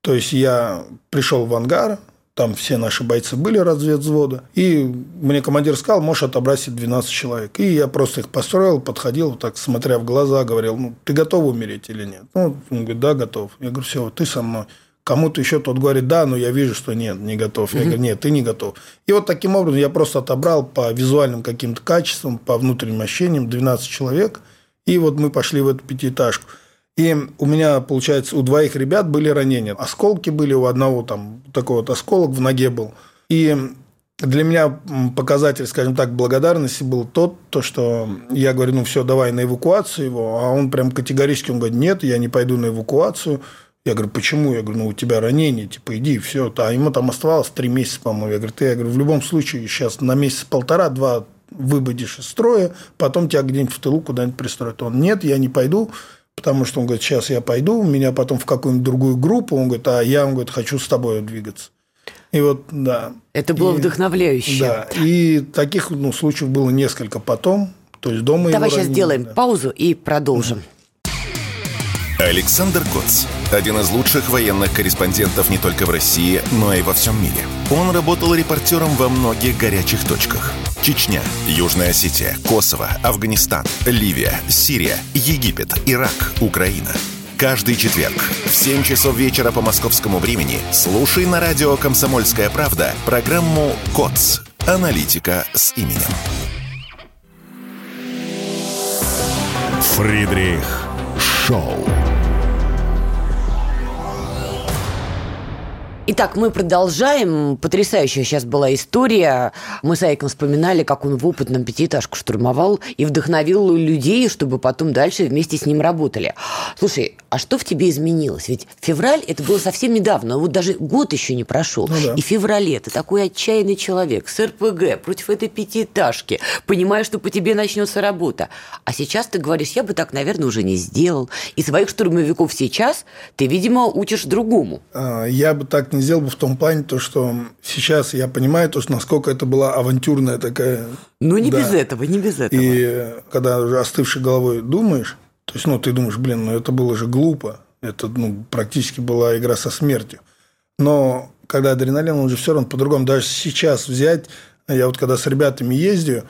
[0.00, 1.98] То есть я пришел в ангар,
[2.40, 4.44] там все наши бойцы были разведвзвода.
[4.54, 4.82] И
[5.20, 7.60] мне командир сказал, можешь отобрать 12 человек.
[7.60, 11.90] И я просто их построил, подходил, так смотря в глаза, говорил, ну, ты готов умереть
[11.90, 12.22] или нет?
[12.34, 13.50] Ну, он говорит, да, готов.
[13.60, 14.64] Я говорю, все, ты со мной.
[15.04, 17.74] Кому-то еще тот говорит, да, но я вижу, что нет, не готов.
[17.74, 18.72] Я говорю, нет, ты не готов.
[19.06, 23.86] И вот таким образом я просто отобрал по визуальным каким-то качествам, по внутренним ощущениям 12
[23.86, 24.40] человек.
[24.86, 26.46] И вот мы пошли в эту пятиэтажку.
[26.96, 29.74] И у меня, получается, у двоих ребят были ранения.
[29.74, 32.92] Осколки были, у одного там такой вот осколок в ноге был.
[33.28, 33.56] И
[34.18, 34.80] для меня
[35.16, 40.06] показатель, скажем так, благодарности был тот, то, что я говорю, ну все, давай на эвакуацию
[40.06, 43.40] его, а он прям категорически, он говорит, нет, я не пойду на эвакуацию.
[43.86, 44.52] Я говорю, почему?
[44.52, 46.52] Я говорю, ну, у тебя ранение, типа, иди, все.
[46.58, 48.32] А ему там оставалось три месяца, по-моему.
[48.32, 53.28] Я говорю, ты, я говорю, в любом случае, сейчас на месяц-полтора-два выбудешь из строя, потом
[53.28, 54.82] тебя где-нибудь в тылу куда-нибудь пристроят.
[54.82, 55.90] Он, нет, я не пойду,
[56.40, 59.86] Потому что он говорит, сейчас я пойду, меня потом в какую-нибудь другую группу, он говорит,
[59.88, 61.68] а я, он говорит, хочу с тобой двигаться.
[62.32, 63.12] И вот, да.
[63.34, 64.58] Это было и, вдохновляюще.
[64.64, 67.74] Да, и таких ну, случаев было несколько потом.
[68.00, 69.34] То есть дома Давай сейчас сделаем да.
[69.34, 70.62] паузу и продолжим.
[72.18, 73.26] Александр Коц.
[73.52, 77.44] Один из лучших военных корреспондентов не только в России, но и во всем мире.
[77.70, 85.74] Он работал репортером во многих горячих точках– Чечня, Южная Осетия, Косово, Афганистан, Ливия, Сирия, Египет,
[85.86, 86.90] Ирак, Украина.
[87.36, 88.16] Каждый четверг
[88.46, 94.42] в 7 часов вечера по московскому времени слушай на радио «Комсомольская правда» программу «КОЦ.
[94.66, 96.00] Аналитика с именем».
[99.96, 100.88] Фридрих
[101.46, 102.09] Шоу.
[106.06, 107.58] Итак, мы продолжаем.
[107.58, 109.52] Потрясающая сейчас была история.
[109.82, 114.92] Мы с Айком вспоминали, как он в опытном пятиэтажку штурмовал и вдохновил людей, чтобы потом
[114.92, 116.34] дальше вместе с ним работали.
[116.78, 118.48] Слушай, а что в тебе изменилось?
[118.48, 121.86] Ведь февраль это было совсем недавно, вот даже год еще не прошел.
[121.86, 122.14] Ну, да.
[122.14, 127.30] И в феврале ты такой отчаянный человек с РПГ против этой пятиэтажки, понимаешь, что по
[127.30, 128.48] тебе начнется работа.
[128.84, 131.30] А сейчас ты говоришь, я бы так, наверное, уже не сделал.
[131.54, 133.04] И своих штурмовиков сейчас
[133.36, 134.82] ты, видимо, учишь другому.
[134.92, 138.68] А, я бы так не сделал бы в том плане, то, что сейчас я понимаю,
[138.70, 140.86] то, что насколько это была авантюрная такая...
[141.20, 141.58] Ну, не да.
[141.58, 142.60] без этого, не без этого.
[142.60, 146.96] И когда уже остывшей головой думаешь, то есть, ну, ты думаешь, блин, ну, это было
[146.96, 147.60] же глупо.
[147.82, 150.20] Это, ну, практически была игра со смертью.
[150.78, 153.04] Но когда адреналин, он же все равно по-другому.
[153.04, 154.26] Даже сейчас взять,
[154.68, 156.24] я вот когда с ребятами ездию,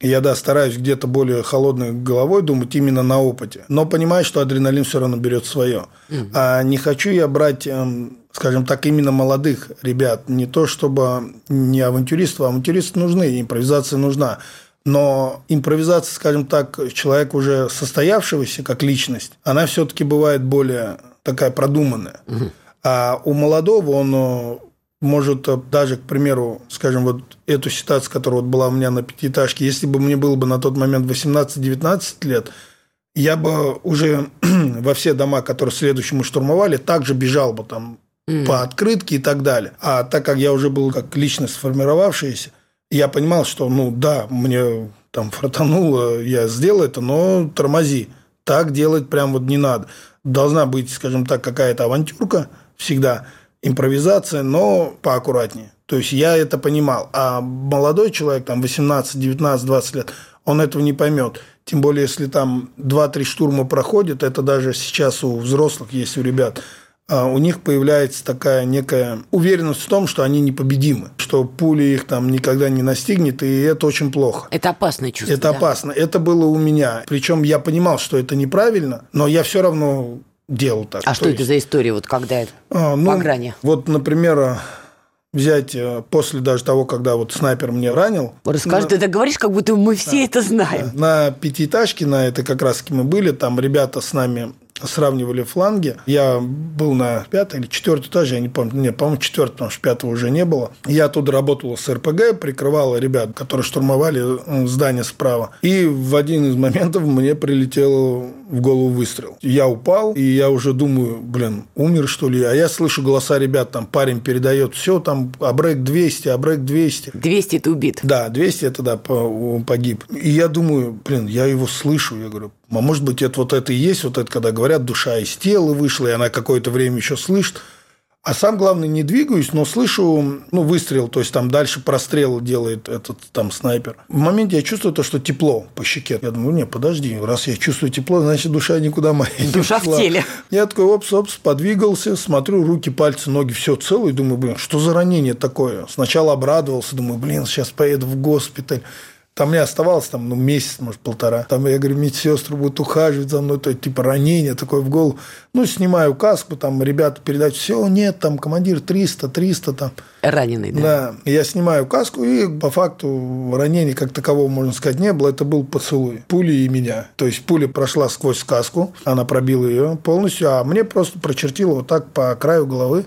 [0.00, 3.64] Я, да, стараюсь где-то более холодной головой думать именно на опыте.
[3.68, 5.86] Но понимаю, что адреналин все равно берет свое.
[6.10, 6.30] Mm-hmm.
[6.34, 10.28] А не хочу я брать, эм, скажем так, именно молодых ребят.
[10.28, 12.46] Не то, чтобы не авантюристов.
[12.46, 14.38] Авантюристы нужны, импровизация нужна.
[14.84, 22.20] Но импровизация, скажем так, человека уже состоявшегося как личность, она все-таки бывает более такая продуманная.
[22.26, 22.50] Угу.
[22.82, 24.58] А у молодого он э,
[25.00, 29.02] может э, даже, к примеру, скажем, вот эту ситуацию, которая вот была у меня на
[29.02, 32.50] пятиэтажке, если бы мне было бы на тот момент 18-19 лет,
[33.14, 38.46] я бы уже во все дома, которые следующие мы штурмовали, также бежал бы там mm.
[38.46, 39.72] по открытке и так далее.
[39.80, 42.50] А так как я уже был как личность сформировавшаяся,
[42.90, 48.08] я понимал, что, ну да, мне там фартануло, я сделал это, но тормози.
[48.44, 49.86] Так делать прям вот не надо.
[50.22, 53.26] Должна быть, скажем так, какая-то авантюрка всегда,
[53.62, 55.72] импровизация, но поаккуратнее.
[55.86, 57.10] То есть я это понимал.
[57.12, 60.12] А молодой человек, там 18, 19, 20 лет,
[60.44, 61.40] он этого не поймет.
[61.64, 66.62] Тем более, если там 2-3 штурма проходят, это даже сейчас у взрослых есть, у ребят–
[67.08, 72.30] у них появляется такая некая уверенность в том, что они непобедимы, что пули их там
[72.30, 74.48] никогда не настигнет, и это очень плохо.
[74.50, 75.34] Это опасное чувство.
[75.34, 75.56] Это да?
[75.56, 75.92] опасно.
[75.92, 77.02] Это было у меня.
[77.06, 81.02] Причем я понимал, что это неправильно, но я все равно делал так.
[81.04, 81.40] А То что есть...
[81.40, 83.54] это за история, вот когда это а, ну, по грани?
[83.62, 84.58] Вот, например,
[85.32, 88.34] взять э, после даже того, когда вот снайпер мне ранил.
[88.44, 88.88] Расскажи, на...
[88.88, 90.90] ты так говоришь, как будто мы все да, это знаем.
[90.94, 95.96] На пятиэтажке, на это как раз мы были, там ребята с нами сравнивали фланги.
[96.06, 98.80] Я был на пятой или четвертой этаже, я не помню.
[98.80, 100.72] Нет, по-моему, четвертый, потому что пятого уже не было.
[100.86, 105.50] Я оттуда работал с РПГ, прикрывал ребят, которые штурмовали здание справа.
[105.62, 109.38] И в один из моментов мне прилетел в голову выстрел.
[109.42, 112.42] Я упал, и я уже думаю, блин, умер что ли?
[112.42, 117.12] А я слышу голоса ребят, там парень передает, все, там, абрек 200, абрек 200.
[117.14, 118.00] 200 это убит?
[118.02, 120.04] Да, 200 это, да, погиб.
[120.10, 123.72] И я думаю, блин, я его слышу, я говорю, а может быть, это вот это
[123.72, 127.16] и есть, вот это, когда говорят, душа из тела вышла, и она какое-то время еще
[127.16, 127.60] слышит.
[128.24, 132.88] А сам, главное, не двигаюсь, но слышу, ну, выстрел, то есть там дальше прострел делает
[132.88, 133.98] этот там снайпер.
[134.08, 136.18] В моменте я чувствую то, что тепло по щеке.
[136.22, 139.96] Я думаю, не, подожди, раз я чувствую тепло, значит, душа никуда моя Душа не в
[139.98, 140.24] теле.
[140.50, 144.94] Я такой, опс-опс, подвигался, смотрю, руки, пальцы, ноги, все целое, и думаю, блин, что за
[144.94, 145.84] ранение такое?
[145.90, 148.80] Сначала обрадовался, думаю, блин, сейчас поеду в госпиталь.
[149.36, 151.42] Там мне оставалось там, ну, месяц, может, полтора.
[151.48, 155.18] Там, я говорю, медсестры будут ухаживать за мной, то есть, типа, ранение такое в голову.
[155.52, 159.90] Ну, снимаю каску, там, ребята передать, все, нет, там, командир 300, 300, там.
[160.22, 160.80] Раненый, да?
[160.80, 161.14] Да.
[161.24, 165.30] Я снимаю каску, и по факту ранения как такового, можно сказать, не было.
[165.30, 166.22] Это был поцелуй.
[166.28, 167.08] Пули и меня.
[167.16, 171.88] То есть, пуля прошла сквозь каску, она пробила ее полностью, а мне просто прочертила вот
[171.88, 173.04] так по краю головы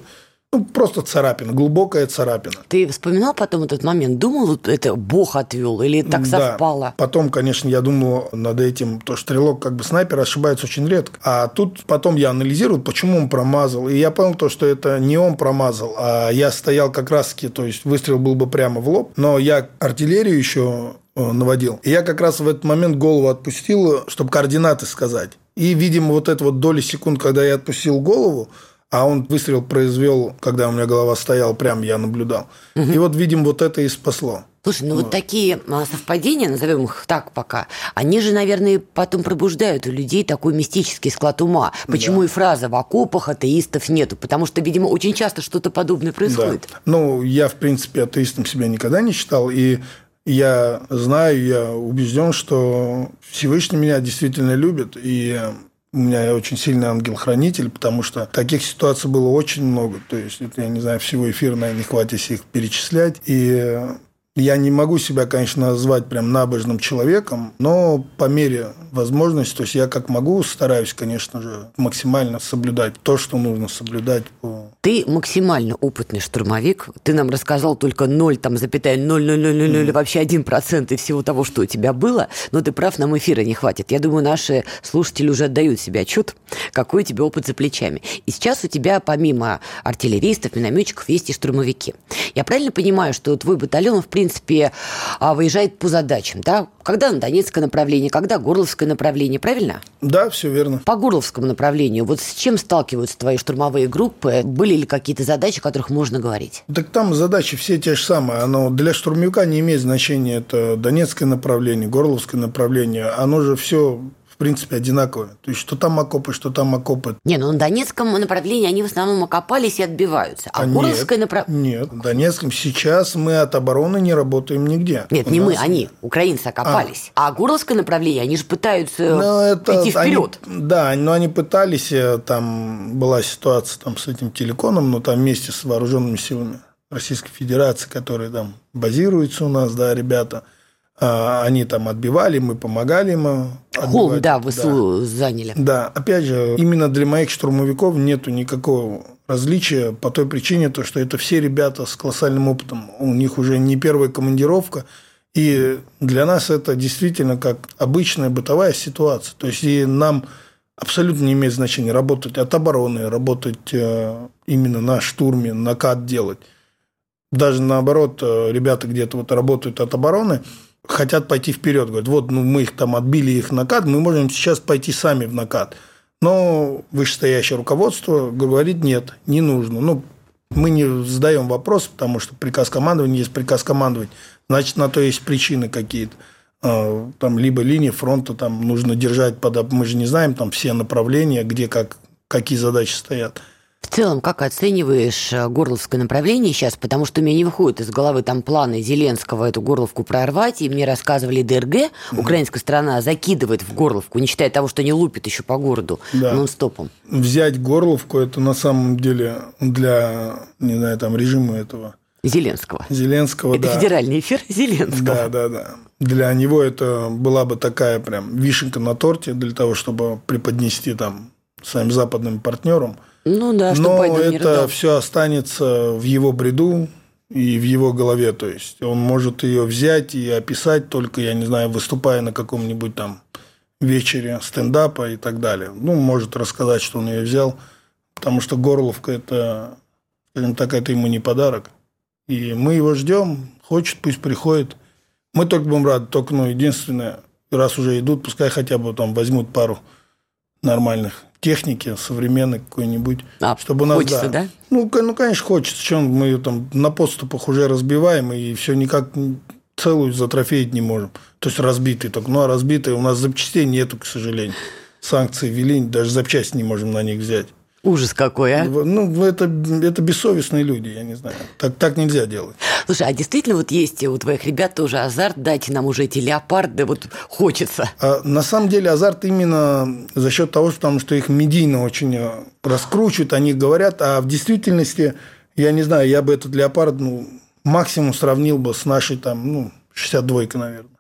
[0.54, 2.56] ну, просто царапина, глубокая царапина.
[2.70, 4.18] Ты вспоминал потом этот момент?
[4.18, 6.52] Думал, вот это Бог отвел или так да.
[6.52, 6.94] совпало?
[6.98, 11.20] Потом, конечно, я думал над этим, то стрелок как бы снайпер ошибается очень редко.
[11.22, 13.90] А тут потом я анализировал, почему он промазал.
[13.90, 17.66] И я понял то, что это не он промазал, а я стоял как раз-таки, то
[17.66, 21.82] есть выстрел был бы прямо в лоб, но я артиллерию еще э, наводил.
[21.84, 25.32] И я как раз в этот момент голову отпустил, чтобы координаты сказать.
[25.58, 28.48] И, видимо, вот эта вот доля секунд, когда я отпустил голову,
[28.90, 32.48] а он выстрел произвел, когда у меня голова стояла, прям я наблюдал.
[32.76, 32.92] Угу.
[32.92, 34.46] И вот, видим, вот это и спасло.
[34.64, 35.04] Слушай, ну вот.
[35.06, 40.26] вот такие а, совпадения, назовем их так пока, они же, наверное, потом пробуждают у людей
[40.26, 41.72] такой мистический склад ума.
[41.88, 42.26] Почему да.
[42.26, 44.18] и фраза «в окопах атеистов нету»?
[44.18, 46.68] Потому что, видимо, очень часто что-то подобное происходит.
[46.70, 46.80] Да.
[46.86, 49.80] Ну, я, в принципе, атеистом себя никогда не считал, и
[50.26, 55.40] я знаю, я убежден, что Всевышний меня действительно любит, и
[55.98, 60.00] у меня очень сильный ангел-хранитель, потому что таких ситуаций было очень много.
[60.10, 63.18] То есть, это, я не знаю, всего эфира, наверное, не хватит их перечислять.
[63.26, 63.80] И
[64.38, 69.76] я не могу себя, конечно, назвать прям набожным человеком, но по мере возможности, то есть
[69.76, 74.24] я как могу, стараюсь, конечно же, максимально соблюдать то, что нужно соблюдать.
[74.42, 74.72] По...
[74.82, 76.90] Ты максимально опытный штурмовик.
[77.04, 79.92] Ты нам рассказал только 0, там, запятая 0, 0, 0, 0, 0 mm.
[79.92, 82.28] вообще 1% из всего того, что у тебя было.
[82.52, 83.92] Но ты прав, нам эфира не хватит.
[83.92, 86.36] Я думаю, наши слушатели уже отдают себе отчет,
[86.74, 88.02] какой у тебя опыт за плечами.
[88.26, 91.96] И сейчас у тебя, помимо артиллеристов, минометчиков, есть и штурмовики.
[92.36, 94.72] Я правильно понимаю, что твой батальон, в принципе, принципе,
[95.20, 96.68] а, выезжает по задачам, да?
[96.84, 99.82] Когда на Донецкое направление, когда Горловское направление, правильно?
[100.02, 100.82] Да, все верно.
[100.86, 104.42] По Горловскому направлению, вот с чем сталкиваются твои штурмовые группы?
[104.44, 106.64] Были ли какие-то задачи, о которых можно говорить?
[106.74, 108.40] Так там задачи все те же самые.
[108.42, 110.38] Оно для штурмовика не имеет значения.
[110.38, 113.08] Это Донецкое направление, Горловское направление.
[113.08, 114.02] Оно же все
[114.38, 115.32] в принципе, одинаковые.
[115.42, 117.18] То есть, что там окопы, что там окопы.
[117.26, 120.52] Не, ну на Донецком направлении они в основном окопались и отбиваются.
[120.54, 121.80] А, а Горловское направление...
[121.80, 125.08] Нет, в Донецком сейчас мы от обороны не работаем нигде.
[125.10, 125.50] Нет, У не нас...
[125.50, 127.12] мы, они, украинцы окопались.
[127.16, 130.40] А, а Горловское направление, они же пытаются но это, идти вперед.
[130.46, 135.16] Они, да, но они пытались, э, там была ситуация там, с этим телеконом, но там
[135.16, 136.60] вместе с вооруженными силами
[136.92, 140.44] Российской Федерации, которые там базируются у нас, да, ребята–
[141.00, 143.52] они там отбивали, мы помогали им.
[143.76, 145.06] Холм, да, ВСУ да.
[145.06, 145.54] заняли.
[145.56, 151.00] Да, опять же, именно для моих штурмовиков нету никакого различия по той причине, то, что
[151.00, 152.90] это все ребята с колоссальным опытом.
[153.00, 154.86] У них уже не первая командировка.
[155.36, 159.36] И для нас это действительно как обычная бытовая ситуация.
[159.38, 160.26] То есть и нам
[160.76, 166.40] абсолютно не имеет значения работать от обороны, работать э, именно на штурме, накат делать.
[167.32, 170.42] Даже наоборот, э, ребята где-то вот работают от обороны–
[170.88, 171.88] хотят пойти вперед.
[171.88, 175.34] Говорят, вот ну, мы их там отбили их накат, мы можем сейчас пойти сами в
[175.34, 175.76] накат.
[176.22, 179.82] Но вышестоящее руководство говорит, нет, не нужно.
[179.82, 180.04] Ну,
[180.50, 184.10] мы не задаем вопрос, потому что приказ командования есть приказ командовать.
[184.50, 186.16] Значит, на то есть причины какие-то.
[186.64, 189.72] А, там либо линии фронта там нужно держать под...
[189.72, 191.98] Мы же не знаем там все направления, где как,
[192.28, 193.42] какие задачи стоят.
[193.82, 196.76] В целом, как оцениваешь э, горловское направление сейчас?
[196.76, 200.70] Потому что у меня не выходит из головы там планы Зеленского эту горловку прорвать, и
[200.70, 202.20] мне рассказывали ДРГ, mm-hmm.
[202.20, 206.34] украинская страна закидывает в горловку, не считая того, что не лупит еще по городу да.
[206.34, 206.90] нон-стопом.
[207.10, 212.86] Взять горловку– это на самом деле для, не знаю, там режима этого Зеленского.
[212.90, 213.80] Зеленского, это да.
[213.80, 215.06] федеральный эфир Зеленского.
[215.06, 215.76] Да, да, да.
[216.00, 221.32] Для него это была бы такая прям вишенка на торте для того, чтобы преподнести там
[221.62, 226.88] своим западным партнерам– ну да, что Но Байден это все останется в его бреду
[227.30, 228.32] и в его голове.
[228.34, 232.96] То есть он может ее взять и описать только, я не знаю, выступая на каком-нибудь
[232.96, 233.22] там
[233.80, 235.72] вечере стендапа и так далее.
[235.74, 237.58] Ну, может рассказать, что он ее взял,
[238.16, 239.78] потому что Горловка это,
[240.32, 241.70] скажем так, это ему не подарок.
[242.28, 244.76] И мы его ждем, хочет, пусть приходит.
[245.34, 247.20] Мы только будем рады, только, ну, единственное,
[247.52, 249.80] раз уже идут, пускай хотя бы там возьмут пару
[250.62, 253.20] нормальных техники современной какой-нибудь.
[253.40, 254.44] А, чтобы у нас, хочется, да?
[254.44, 254.48] да?
[254.70, 255.82] Ну, ну, конечно, хочется.
[255.82, 259.10] Чем мы ее там на подступах уже разбиваем, и все никак
[259.76, 261.12] целую затрофеить не можем.
[261.40, 262.30] То есть разбитый только.
[262.30, 264.56] Ну, а разбитые у нас запчастей нету, к сожалению.
[265.00, 267.48] Санкции ввели, даже запчасти не можем на них взять.
[267.88, 268.66] Ужас какой, а?
[268.66, 271.38] Ну, это, это бессовестные люди, я не знаю.
[271.58, 272.58] Так, так нельзя делать.
[272.86, 276.84] Слушай, а действительно вот есть у твоих ребят тоже азарт, дайте нам уже эти леопарды,
[276.84, 277.90] вот хочется.
[278.02, 282.14] А, на самом деле азарт именно за счет того, что, потому что их медийно очень
[282.14, 282.30] э,
[282.62, 285.14] раскручивают, они говорят, а в действительности,
[285.56, 287.26] я не знаю, я бы этот леопард, ну,
[287.64, 290.92] максимум сравнил бы с нашей там, ну, 62-ка, наверное.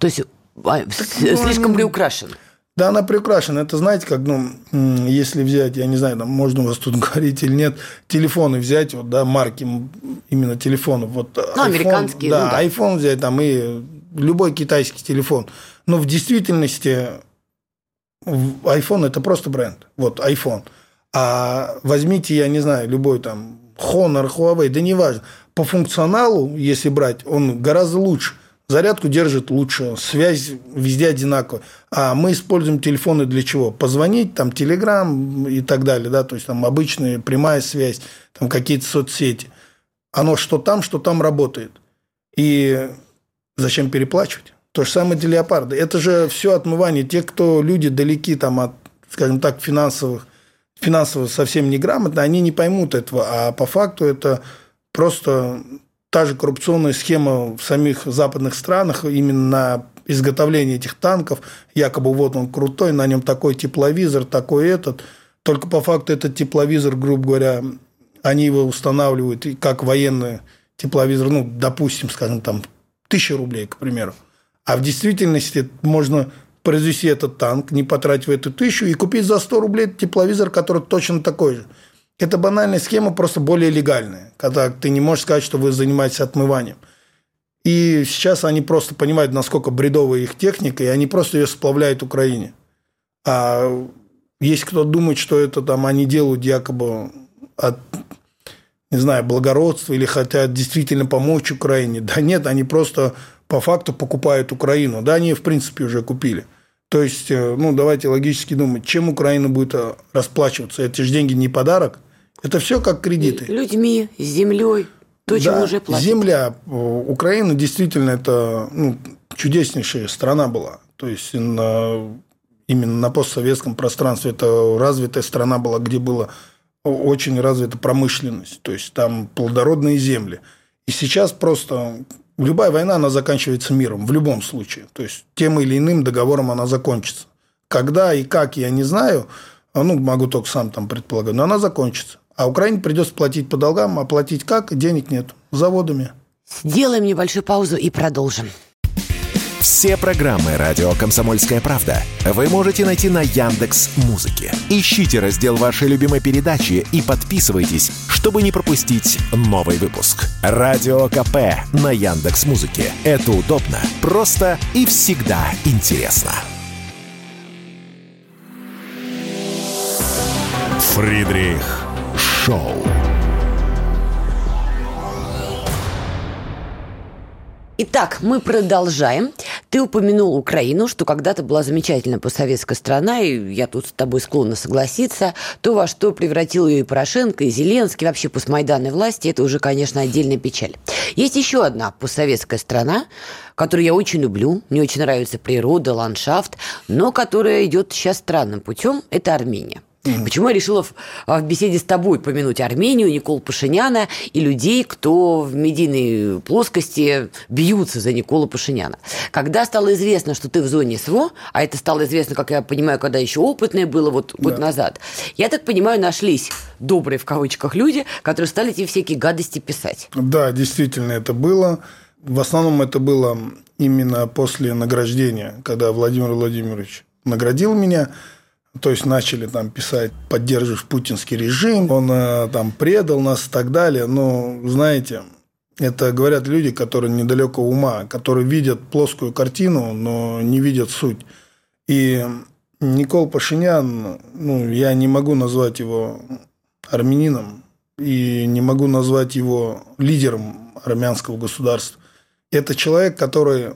[0.00, 0.22] То есть
[0.64, 2.30] а, так, слишком ну, приукрашен.
[2.78, 3.62] Да, она приукрашена.
[3.62, 7.42] Это, знаете, как, ну, если взять, я не знаю, там, можно у вас тут говорить
[7.42, 9.66] или нет, телефоны взять, вот, да, марки
[10.30, 11.10] именно телефонов.
[11.10, 12.30] Вот, ну, iPhone, американские.
[12.30, 13.82] Да, ну, да, iPhone взять, там, и
[14.14, 15.48] любой китайский телефон.
[15.86, 17.08] Но в действительности
[18.24, 19.88] iPhone– это просто бренд.
[19.96, 20.62] Вот, iPhone.
[21.12, 25.22] А возьмите, я не знаю, любой там Honor, Huawei, да неважно.
[25.54, 28.34] По функционалу, если брать, он гораздо лучше–
[28.68, 31.62] зарядку держит лучше, связь везде одинаковая.
[31.90, 33.70] А мы используем телефоны для чего?
[33.70, 38.00] Позвонить, там, Телеграм и так далее, да, то есть там обычная прямая связь,
[38.38, 39.48] там какие-то соцсети.
[40.12, 41.72] Оно что там, что там работает.
[42.36, 42.88] И
[43.56, 44.52] зачем переплачивать?
[44.72, 45.74] То же самое для леопарда.
[45.74, 47.04] Это же все отмывание.
[47.04, 48.72] Те, кто люди далеки там от,
[49.10, 50.26] скажем так, финансовых,
[50.78, 53.26] финансово совсем неграмотно, они не поймут этого.
[53.28, 54.42] А по факту это
[54.92, 55.62] просто
[56.10, 61.40] та же коррупционная схема в самих западных странах именно на изготовление этих танков.
[61.74, 65.02] Якобы вот он крутой, на нем такой тепловизор, такой этот.
[65.42, 67.62] Только по факту этот тепловизор, грубо говоря,
[68.22, 70.40] они его устанавливают как военный
[70.76, 72.62] тепловизор, ну, допустим, скажем, там,
[73.08, 74.14] тысяча рублей, к примеру.
[74.64, 76.30] А в действительности можно
[76.62, 81.22] произвести этот танк, не потратив эту тысячу, и купить за 100 рублей тепловизор, который точно
[81.22, 81.66] такой же.
[82.18, 86.76] Это банальная схема, просто более легальная, когда ты не можешь сказать, что вы занимаетесь отмыванием.
[87.64, 92.54] И сейчас они просто понимают, насколько бредовая их техника, и они просто ее сплавляют Украине.
[93.26, 93.86] А
[94.40, 97.10] есть кто думает, что это там они делают якобы
[97.56, 97.78] от,
[98.90, 102.00] не знаю, благородства или хотят действительно помочь Украине.
[102.00, 103.14] Да нет, они просто
[103.48, 105.02] по факту покупают Украину.
[105.02, 106.46] Да, они в принципе уже купили.
[106.88, 110.82] То есть, э, ну, давайте логически думать, чем Украина будет э, расплачиваться.
[110.82, 111.98] Эти же деньги не подарок,
[112.42, 113.46] это все как кредиты.
[113.46, 114.86] Людьми, землей,
[115.24, 116.04] то, да, чем уже платят.
[116.04, 116.54] Земля.
[116.66, 118.96] Украина действительно это ну,
[119.36, 120.80] чудеснейшая страна была.
[120.96, 121.98] То есть именно
[122.68, 124.32] на постсоветском пространстве.
[124.32, 126.28] Это развитая страна была, где была
[126.84, 130.40] очень развита промышленность, то есть там плодородные земли.
[130.86, 132.04] И сейчас просто
[132.38, 134.86] любая война, она заканчивается миром в любом случае.
[134.92, 137.26] То есть тем или иным договором она закончится.
[137.68, 139.26] Когда и как, я не знаю,
[139.74, 142.18] ну, могу только сам там предполагать, но она закончится.
[142.38, 144.72] А Украине придется платить по долгам, а платить как?
[144.78, 145.34] Денег нет.
[145.50, 146.12] Заводами.
[146.62, 148.48] Сделаем небольшую паузу и продолжим.
[149.58, 154.52] Все программы радио Комсомольская правда вы можете найти на Яндекс Музыке.
[154.70, 160.28] Ищите раздел вашей любимой передачи и подписывайтесь, чтобы не пропустить новый выпуск.
[160.40, 162.92] Радио КП на Яндекс Музыке.
[163.02, 166.30] Это удобно, просто и всегда интересно.
[170.94, 171.87] Фридрих
[172.44, 172.72] Шоу.
[177.80, 179.32] Итак, мы продолжаем.
[179.70, 184.56] Ты упомянул Украину, что когда-то была замечательная постсоветская страна, и я тут с тобой склонна
[184.56, 185.34] согласиться.
[185.60, 190.00] То, во что превратил ее и Порошенко, и Зеленский, вообще постмайданной власти, это уже, конечно,
[190.00, 190.76] отдельная печаль.
[191.16, 193.06] Есть еще одна постсоветская страна,
[193.54, 196.56] которую я очень люблю, мне очень нравится природа, ландшафт,
[196.88, 199.82] но которая идет сейчас странным путем, это Армения.
[200.02, 200.94] Почему я решила в,
[201.26, 208.00] в беседе с тобой помянуть Армению, Никол Пашиняна и людей, кто в медийной плоскости бьются
[208.00, 208.98] за Никола Пашиняна.
[209.32, 212.98] Когда стало известно, что ты в зоне СВО, а это стало известно, как я понимаю,
[212.98, 214.60] когда еще опытное было вот год да.
[214.60, 215.00] назад,
[215.36, 220.08] я так понимаю, нашлись добрые в кавычках люди, которые стали эти всякие гадости писать.
[220.14, 221.80] Да, действительно это было.
[222.22, 223.36] В основном это было
[223.78, 228.10] именно после награждения, когда Владимир Владимирович наградил меня–
[228.80, 233.72] то есть начали там писать, поддерживаешь путинский режим, он э, там предал нас и так
[233.72, 234.06] далее.
[234.06, 235.22] Но, знаете,
[235.78, 241.18] это говорят люди, которые недалеко ума, которые видят плоскую картину, но не видят суть.
[241.88, 242.24] И
[242.80, 246.20] Никол Пашинян, ну, я не могу назвать его
[246.88, 247.64] армянином
[247.98, 252.00] и не могу назвать его лидером армянского государства.
[252.52, 253.74] Это человек, который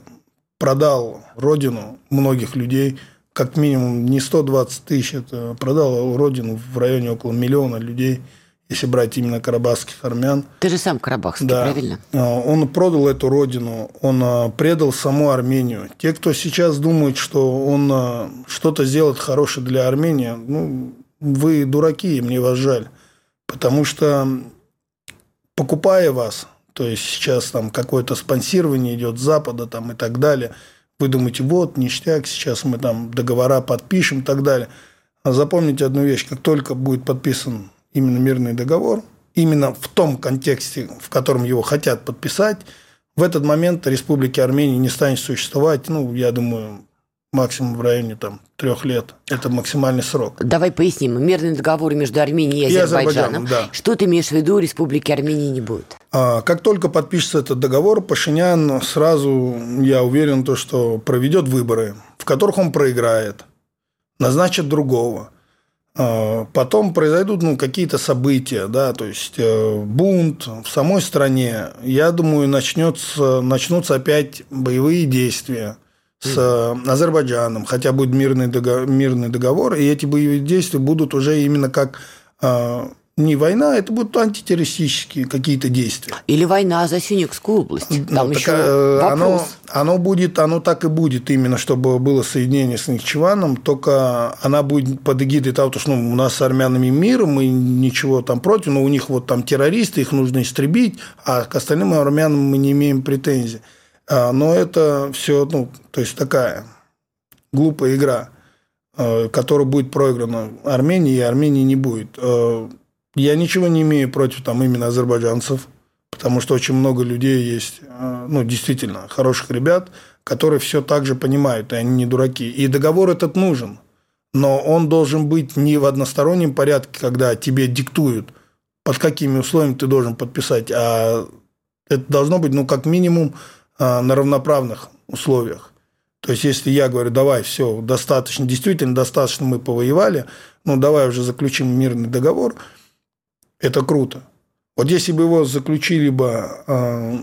[0.59, 2.99] продал родину многих людей–
[3.33, 8.21] как минимум не 120 тысяч, это продал родину в районе около миллиона людей,
[8.69, 10.45] если брать именно карабахских армян.
[10.59, 11.63] Ты же сам карабахский, да.
[11.63, 11.99] правильно?
[12.13, 15.89] А, он продал эту родину, он а, предал саму Армению.
[15.97, 22.21] Те, кто сейчас думает, что он а, что-то сделает хорошее для Армении, ну, вы дураки,
[22.21, 22.87] мне вас жаль.
[23.47, 24.27] Потому что
[25.55, 30.53] покупая вас, то есть сейчас там какое-то спонсирование идет с Запада там, и так далее–
[30.99, 34.69] вы думаете, вот, ништяк, сейчас мы там договора подпишем и так далее.
[35.23, 40.89] А запомните одну вещь, как только будет подписан именно мирный договор, именно в том контексте,
[40.99, 42.59] в котором его хотят подписать,
[43.15, 46.85] в этот момент Республики Армении не станет существовать, ну, я думаю,
[47.33, 49.15] максимум в районе там, трех лет.
[49.29, 50.35] Это максимальный срок.
[50.39, 51.21] Давай поясним.
[51.21, 53.45] Мирный договор между Арменией и, и Азербайджаном.
[53.45, 53.69] Да.
[53.71, 55.97] Что ты имеешь в виду, Республики Армении не будет?
[56.11, 62.25] А, как только подпишется этот договор, Пашинян сразу, я уверен, то, что проведет выборы, в
[62.25, 63.43] которых он проиграет,
[64.19, 65.31] назначит другого.
[65.95, 71.67] А, потом произойдут ну, какие-то события, да, то есть э, бунт в самой стране.
[71.81, 75.77] Я думаю, начнется, начнутся опять боевые действия
[76.23, 81.41] с э, Азербайджаном, хотя будет мирный договор, мирный договор, и эти боевые действия будут уже
[81.41, 81.99] именно как
[82.41, 86.15] э, не война, это будут антитеррористические какие-то действия.
[86.25, 87.89] Или война за Синекскую область.
[88.07, 92.79] Там ну, еще так, оно, оно будет, оно так и будет, именно чтобы было соединение
[92.79, 97.27] с Нахчеваном, только она будет под эгидой того, что ну, у нас с армянами мир,
[97.27, 101.55] мы ничего там против, но у них вот там террористы, их нужно истребить, а к
[101.55, 103.61] остальным армянам мы не имеем претензий.
[104.07, 106.65] А, но это все, ну, то есть такая
[107.51, 108.29] глупая игра,
[108.95, 112.17] а, которая будет проиграна Армении, и Армении не будет.
[112.17, 112.69] А,
[113.15, 115.67] я ничего не имею против там именно азербайджанцев,
[116.11, 117.81] потому что очень много людей есть,
[118.27, 119.89] ну, действительно, хороших ребят,
[120.23, 122.49] которые все так же понимают, и они не дураки.
[122.49, 123.79] И договор этот нужен,
[124.33, 128.33] но он должен быть не в одностороннем порядке, когда тебе диктуют,
[128.83, 131.27] под какими условиями ты должен подписать, а
[131.87, 133.35] это должно быть, ну, как минимум,
[134.01, 135.73] на равноправных условиях.
[136.23, 140.25] То есть, если я говорю, давай, все, достаточно, действительно достаточно мы повоевали,
[140.63, 142.55] ну, давай уже заключим мирный договор,
[143.59, 144.23] это круто.
[144.77, 147.19] Вот если бы его заключили бы, а,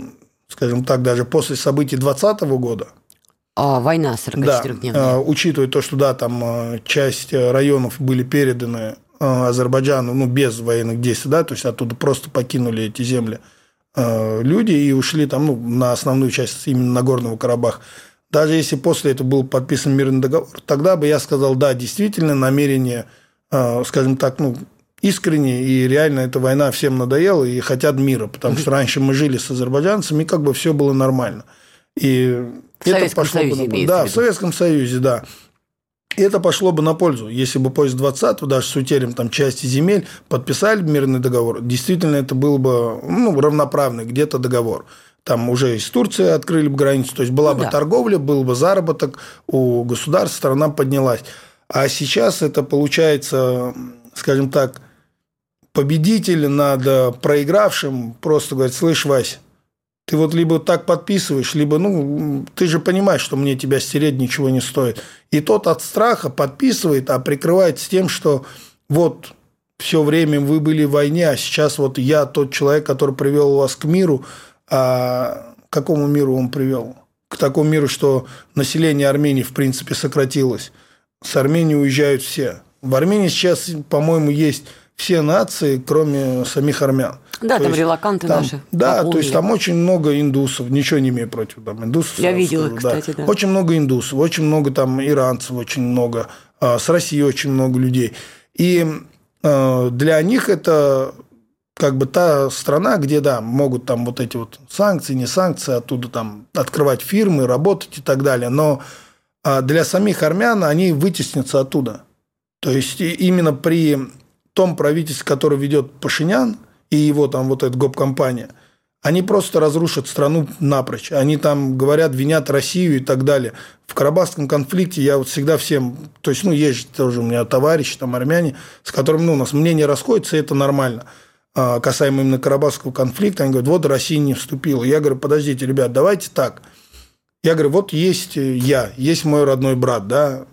[0.49, 2.89] скажем так, даже после событий 2020 года,
[3.57, 4.93] а, война 44-дневная.
[4.93, 11.31] Да, учитывая то, что да, там часть районов были переданы Азербайджану, ну, без военных действий,
[11.31, 13.39] да, то есть оттуда просто покинули эти земли–
[13.97, 17.80] люди и ушли там ну, на основную часть именно Нагорного Карабаха.
[18.30, 23.07] даже если после этого был подписан мирный договор, тогда бы я сказал, да, действительно, намерение,
[23.51, 24.57] э, скажем так, ну,
[25.03, 29.38] искренне, и реально эта война всем надоела, и хотят мира, потому что раньше мы жили
[29.38, 31.45] с азербайджанцами, и как бы все было нормально.
[31.99, 32.47] И
[32.78, 33.86] в это Советском пошло Союзе бы на...
[33.86, 35.24] Да, в Советском Союзе, да.
[36.21, 39.64] И это пошло бы на пользу, если бы после 20-го, даже с утерем там, части
[39.64, 41.62] земель, подписали мирный договор.
[41.62, 44.85] Действительно, это был бы ну, равноправный где-то договор.
[45.25, 47.71] Там уже из Турции открыли бы границу, то есть была ну, бы да.
[47.71, 51.21] торговля, был бы заработок у государства, страна поднялась.
[51.68, 53.73] А сейчас это получается,
[54.12, 54.83] скажем так,
[55.73, 59.39] победитель над проигравшим просто говорит, слышь, Вась,
[60.11, 64.51] ты вот либо так подписываешь, либо, ну, ты же понимаешь, что мне тебя стереть ничего
[64.51, 65.01] не стоит.
[65.31, 68.45] И тот от страха подписывает, а прикрывается тем, что
[68.89, 69.35] вот
[69.79, 73.77] все время вы были в войне, а сейчас вот я тот человек, который привел вас
[73.77, 74.25] к миру.
[74.69, 76.97] А к какому миру он привел?
[77.29, 80.73] К такому миру, что население Армении, в принципе, сократилось.
[81.23, 82.63] С Армении уезжают все.
[82.83, 84.65] В Армении сейчас, по-моему, есть
[85.01, 87.17] все нации, кроме самих армян.
[87.41, 88.61] Да, то там есть, релаканты там, наши.
[88.71, 92.19] Да, то есть там очень много индусов, ничего не имею против там, индусов.
[92.19, 93.25] Я видела, скажу, кстати, да.
[93.25, 93.31] да.
[93.31, 96.29] Очень много индусов, очень много там иранцев, очень много,
[96.61, 98.13] а, с России очень много людей.
[98.55, 98.87] И
[99.43, 101.15] а, для них это
[101.75, 106.09] как бы та страна, где, да, могут там вот эти вот санкции, не санкции, оттуда
[106.09, 108.51] там открывать фирмы, работать и так далее.
[108.51, 108.83] Но
[109.43, 112.03] а, для самих армян они вытеснятся оттуда.
[112.61, 113.99] То есть именно при
[114.61, 116.59] том правительстве, которое ведет Пашинян
[116.91, 118.51] и его там вот эта гоп-компания,
[119.01, 121.13] они просто разрушат страну напрочь.
[121.13, 123.55] Они там говорят, винят Россию и так далее.
[123.87, 125.97] В Карабахском конфликте я вот всегда всем...
[126.21, 129.55] То есть, ну, есть тоже у меня товарищи, там, армяне, с которыми ну, у нас
[129.55, 131.07] мнение расходится, и это нормально.
[131.55, 134.85] А, касаемо именно Карабахского конфликта, они говорят, вот Россия не вступила.
[134.85, 136.61] Я говорю, подождите, ребят, давайте так.
[137.43, 140.45] Я говорю, вот есть я, есть мой родной брат, да,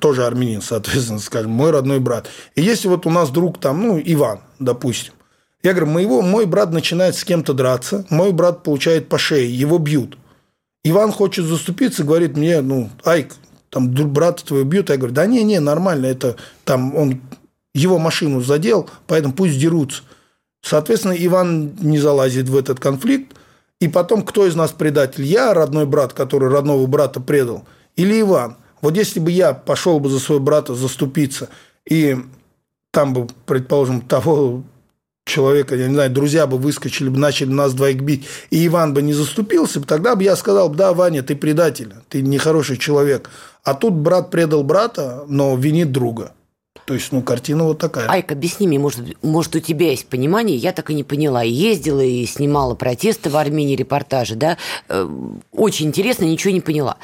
[0.00, 2.28] тоже армянин, соответственно, скажем, мой родной брат.
[2.54, 5.12] И если вот у нас друг там, ну, Иван, допустим,
[5.62, 9.78] я говорю, моего, мой брат начинает с кем-то драться, мой брат получает по шее, его
[9.78, 10.16] бьют.
[10.84, 13.34] Иван хочет заступиться, говорит мне, ну, Айк,
[13.70, 14.90] там брата твоего бьют.
[14.90, 17.20] Я говорю, да не, не, нормально, это там он
[17.74, 20.02] его машину задел, поэтому пусть дерутся.
[20.62, 23.36] Соответственно, Иван не залазит в этот конфликт.
[23.80, 25.24] И потом, кто из нас предатель?
[25.24, 28.56] Я, родной брат, который родного брата предал, или Иван?
[28.82, 31.48] Вот если бы я пошел бы за своего брата заступиться,
[31.88, 32.16] и
[32.92, 34.62] там бы, предположим, того
[35.26, 39.02] человека, я не знаю, друзья бы выскочили бы, начали нас двоих бить, и Иван бы
[39.02, 43.30] не заступился, тогда бы я сказал, да, Ваня, ты предатель, ты нехороший человек.
[43.64, 46.32] А тут брат предал брата, но винит друга.
[46.84, 48.08] То есть, ну, картина вот такая.
[48.08, 51.42] Айк, объясни мне, может, может, у тебя есть понимание, я так и не поняла.
[51.42, 54.56] Ездила и снимала протесты в Армении, репортажи, да?
[54.88, 55.08] Э,
[55.50, 56.98] очень интересно, ничего не поняла.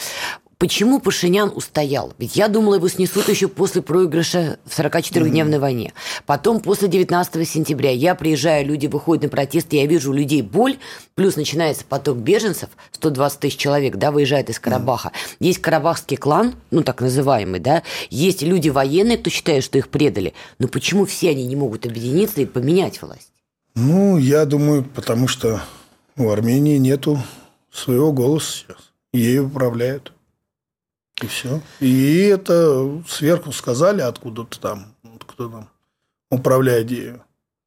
[0.63, 2.15] Почему Пашинян устоял?
[2.19, 5.59] Ведь я думала, его снесут еще после проигрыша в 44-дневной mm-hmm.
[5.59, 5.93] войне.
[6.25, 10.79] Потом, после 19 сентября, я приезжаю, люди выходят на протесты, я вижу у людей боль,
[11.17, 15.09] плюс начинается поток беженцев, 120 тысяч человек, да, выезжает из Карабаха.
[15.09, 15.37] Mm-hmm.
[15.41, 20.33] Есть карабахский клан, ну, так называемый, да, есть люди военные, кто считает, что их предали.
[20.61, 23.33] Но почему все они не могут объединиться и поменять власть?
[23.75, 25.61] Ну, я думаю, потому что
[26.17, 27.21] у Армении нету
[27.73, 28.93] своего голоса сейчас.
[29.13, 30.13] Ею управляют.
[31.23, 31.61] И все.
[31.81, 34.95] И это сверху сказали откуда-то там,
[35.27, 35.69] кто там
[36.31, 37.23] управляет ею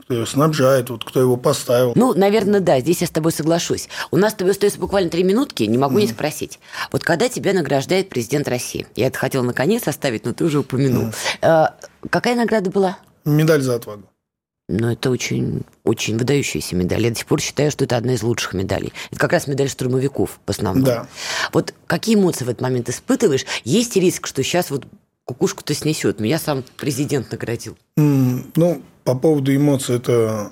[0.05, 1.93] кто ее снабжает, вот кто его поставил.
[1.95, 3.89] Ну, наверное, да, здесь я с тобой соглашусь.
[4.11, 6.01] У нас с тобой остается буквально три минутки, не могу mm.
[6.01, 6.59] не спросить.
[6.91, 11.11] Вот когда тебя награждает президент России, я это хотела наконец оставить, но ты уже упомянул.
[11.41, 11.73] Mm.
[12.09, 12.97] какая награда была?
[13.23, 14.03] Медаль за отвагу.
[14.67, 17.03] Но это очень, очень выдающаяся медаль.
[17.03, 18.93] Я до сих пор считаю, что это одна из лучших медалей.
[19.11, 20.83] Это как раз медаль штурмовиков в основном.
[20.83, 21.07] Да.
[21.53, 23.45] Вот какие эмоции в этот момент испытываешь?
[23.63, 24.87] Есть риск, что сейчас вот
[25.25, 26.19] кукушку-то снесет.
[26.19, 27.77] Меня сам президент наградил.
[27.99, 30.51] Mm, ну, по поводу эмоций, это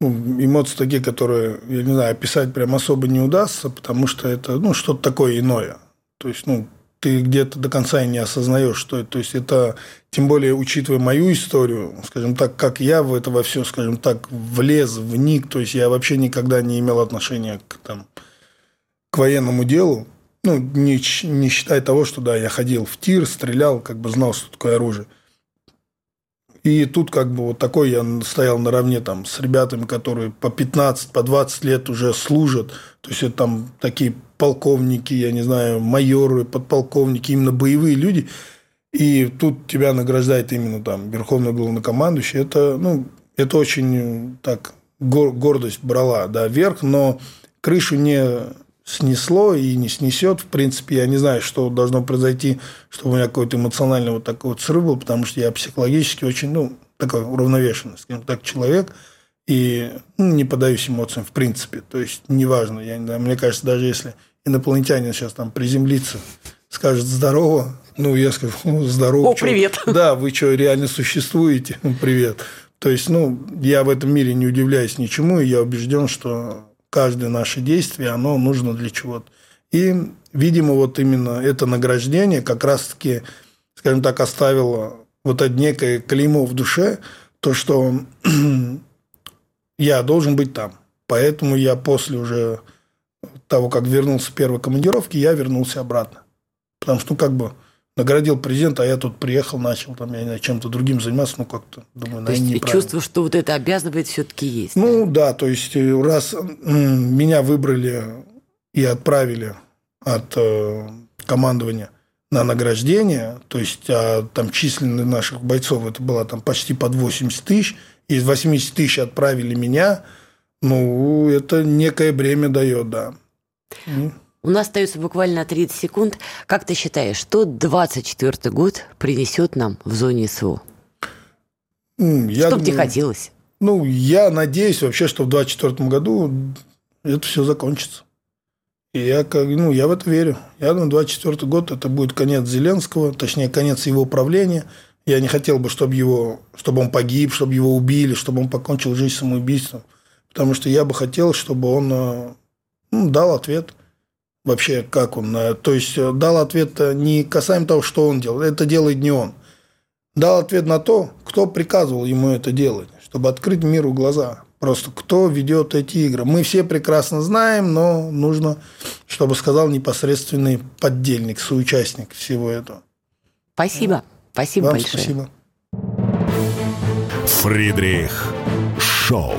[0.00, 4.58] ну, эмоции такие, которые, я не знаю, описать прям особо не удастся, потому что это
[4.58, 5.78] ну, что-то такое иное.
[6.18, 6.66] То есть, ну,
[7.02, 9.10] ты где-то до конца и не осознаешь, что это.
[9.10, 9.74] То есть это,
[10.10, 14.30] тем более, учитывая мою историю, скажем так, как я в это во все, скажем так,
[14.30, 18.06] влез, вник, то есть я вообще никогда не имел отношения к, там,
[19.10, 20.06] к военному делу.
[20.44, 24.32] Ну, не, не считая того, что да, я ходил в тир, стрелял, как бы знал,
[24.32, 25.08] что такое оружие.
[26.62, 31.10] И тут как бы вот такой я стоял наравне там с ребятами, которые по 15,
[31.10, 32.68] по 20 лет уже служат.
[33.00, 38.28] То есть это там такие полковники, я не знаю, майоры, подполковники, именно боевые люди.
[38.92, 42.40] И тут тебя награждает именно там верховный главнокомандующий.
[42.40, 43.04] Это, ну,
[43.36, 47.20] это очень так гордость брала, да, вверх, но
[47.60, 48.52] крышу не
[48.84, 50.40] снесло и не снесет.
[50.40, 54.50] В принципе, я не знаю, что должно произойти, чтобы у меня какой-то эмоциональный вот такой
[54.50, 58.92] вот срыв был, потому что я психологически очень, ну, такой уравновешенный, скажем так, человек,
[59.46, 61.80] и ну, не поддаюсь эмоциям в принципе.
[61.88, 64.14] То есть, неважно, я не знаю, мне кажется, даже если
[64.44, 66.18] инопланетянин сейчас там приземлится,
[66.68, 69.28] скажет здорово, ну, я скажу, здорово.
[69.28, 69.78] О, привет.
[69.86, 71.78] Да, вы что, реально существуете?
[72.00, 72.38] Привет.
[72.78, 77.28] То есть, ну, я в этом мире не удивляюсь ничему, и я убежден, что каждое
[77.28, 79.30] наше действие, оно нужно для чего-то.
[79.70, 79.94] И,
[80.32, 83.22] видимо, вот именно это награждение как раз-таки,
[83.74, 86.98] скажем так, оставило вот это некое клеймо в душе,
[87.40, 88.00] то, что
[89.78, 90.74] я должен быть там.
[91.06, 92.60] Поэтому я после уже
[93.52, 96.22] того, как вернулся первой командировки, я вернулся обратно.
[96.80, 97.52] Потому что, ну, как бы,
[97.98, 101.44] наградил президент, а я тут приехал, начал там, я не знаю, чем-то другим заниматься, ну,
[101.44, 104.74] как-то, думаю, то есть чувство, что вот это обязывает, все-таки есть.
[104.74, 105.26] Ну, да?
[105.26, 108.24] да, то есть, э, раз меня выбрали
[108.72, 109.54] и отправили
[110.00, 110.88] от э,
[111.26, 111.90] командования
[112.30, 117.44] на награждение, то есть, а там численность наших бойцов, это было там почти под 80
[117.44, 117.76] тысяч,
[118.08, 120.04] из 80 тысяч отправили меня,
[120.62, 123.14] ну, это некое бремя дает, да.
[124.44, 126.18] У нас остается буквально 30 секунд.
[126.46, 130.60] Как ты считаешь, что 24 год принесет нам в зоне СВО?
[131.98, 133.30] Я что бы тебе хотелось?
[133.60, 136.32] Ну, я надеюсь вообще, что в 2024 году
[137.04, 138.02] это все закончится.
[138.92, 140.36] И я, как, ну, я в это верю.
[140.58, 144.64] Я думаю, 24 год это будет конец Зеленского, точнее, конец его правления.
[145.06, 148.94] Я не хотел бы, чтобы, его, чтобы он погиб, чтобы его убили, чтобы он покончил
[148.94, 149.82] жизнь самоубийством.
[150.28, 152.34] Потому что я бы хотел, чтобы он э,
[152.92, 153.74] ну, дал ответ–
[154.44, 155.36] вообще, как он.
[155.36, 158.98] Э, то есть э, дал ответ э, не касаемо того, что он делал, это делает
[158.98, 159.34] не он.
[160.14, 164.42] Дал ответ на то, кто приказывал ему это делать, чтобы открыть миру глаза.
[164.58, 166.24] Просто кто ведет эти игры.
[166.24, 168.58] Мы все прекрасно знаем, но нужно,
[169.06, 172.82] чтобы сказал непосредственный поддельник, соучастник всего этого.
[173.54, 174.04] Спасибо.
[174.32, 175.02] Спасибо Вам большое.
[175.02, 175.30] Спасибо.
[177.26, 178.32] Фридрих
[178.78, 179.34] Шоу.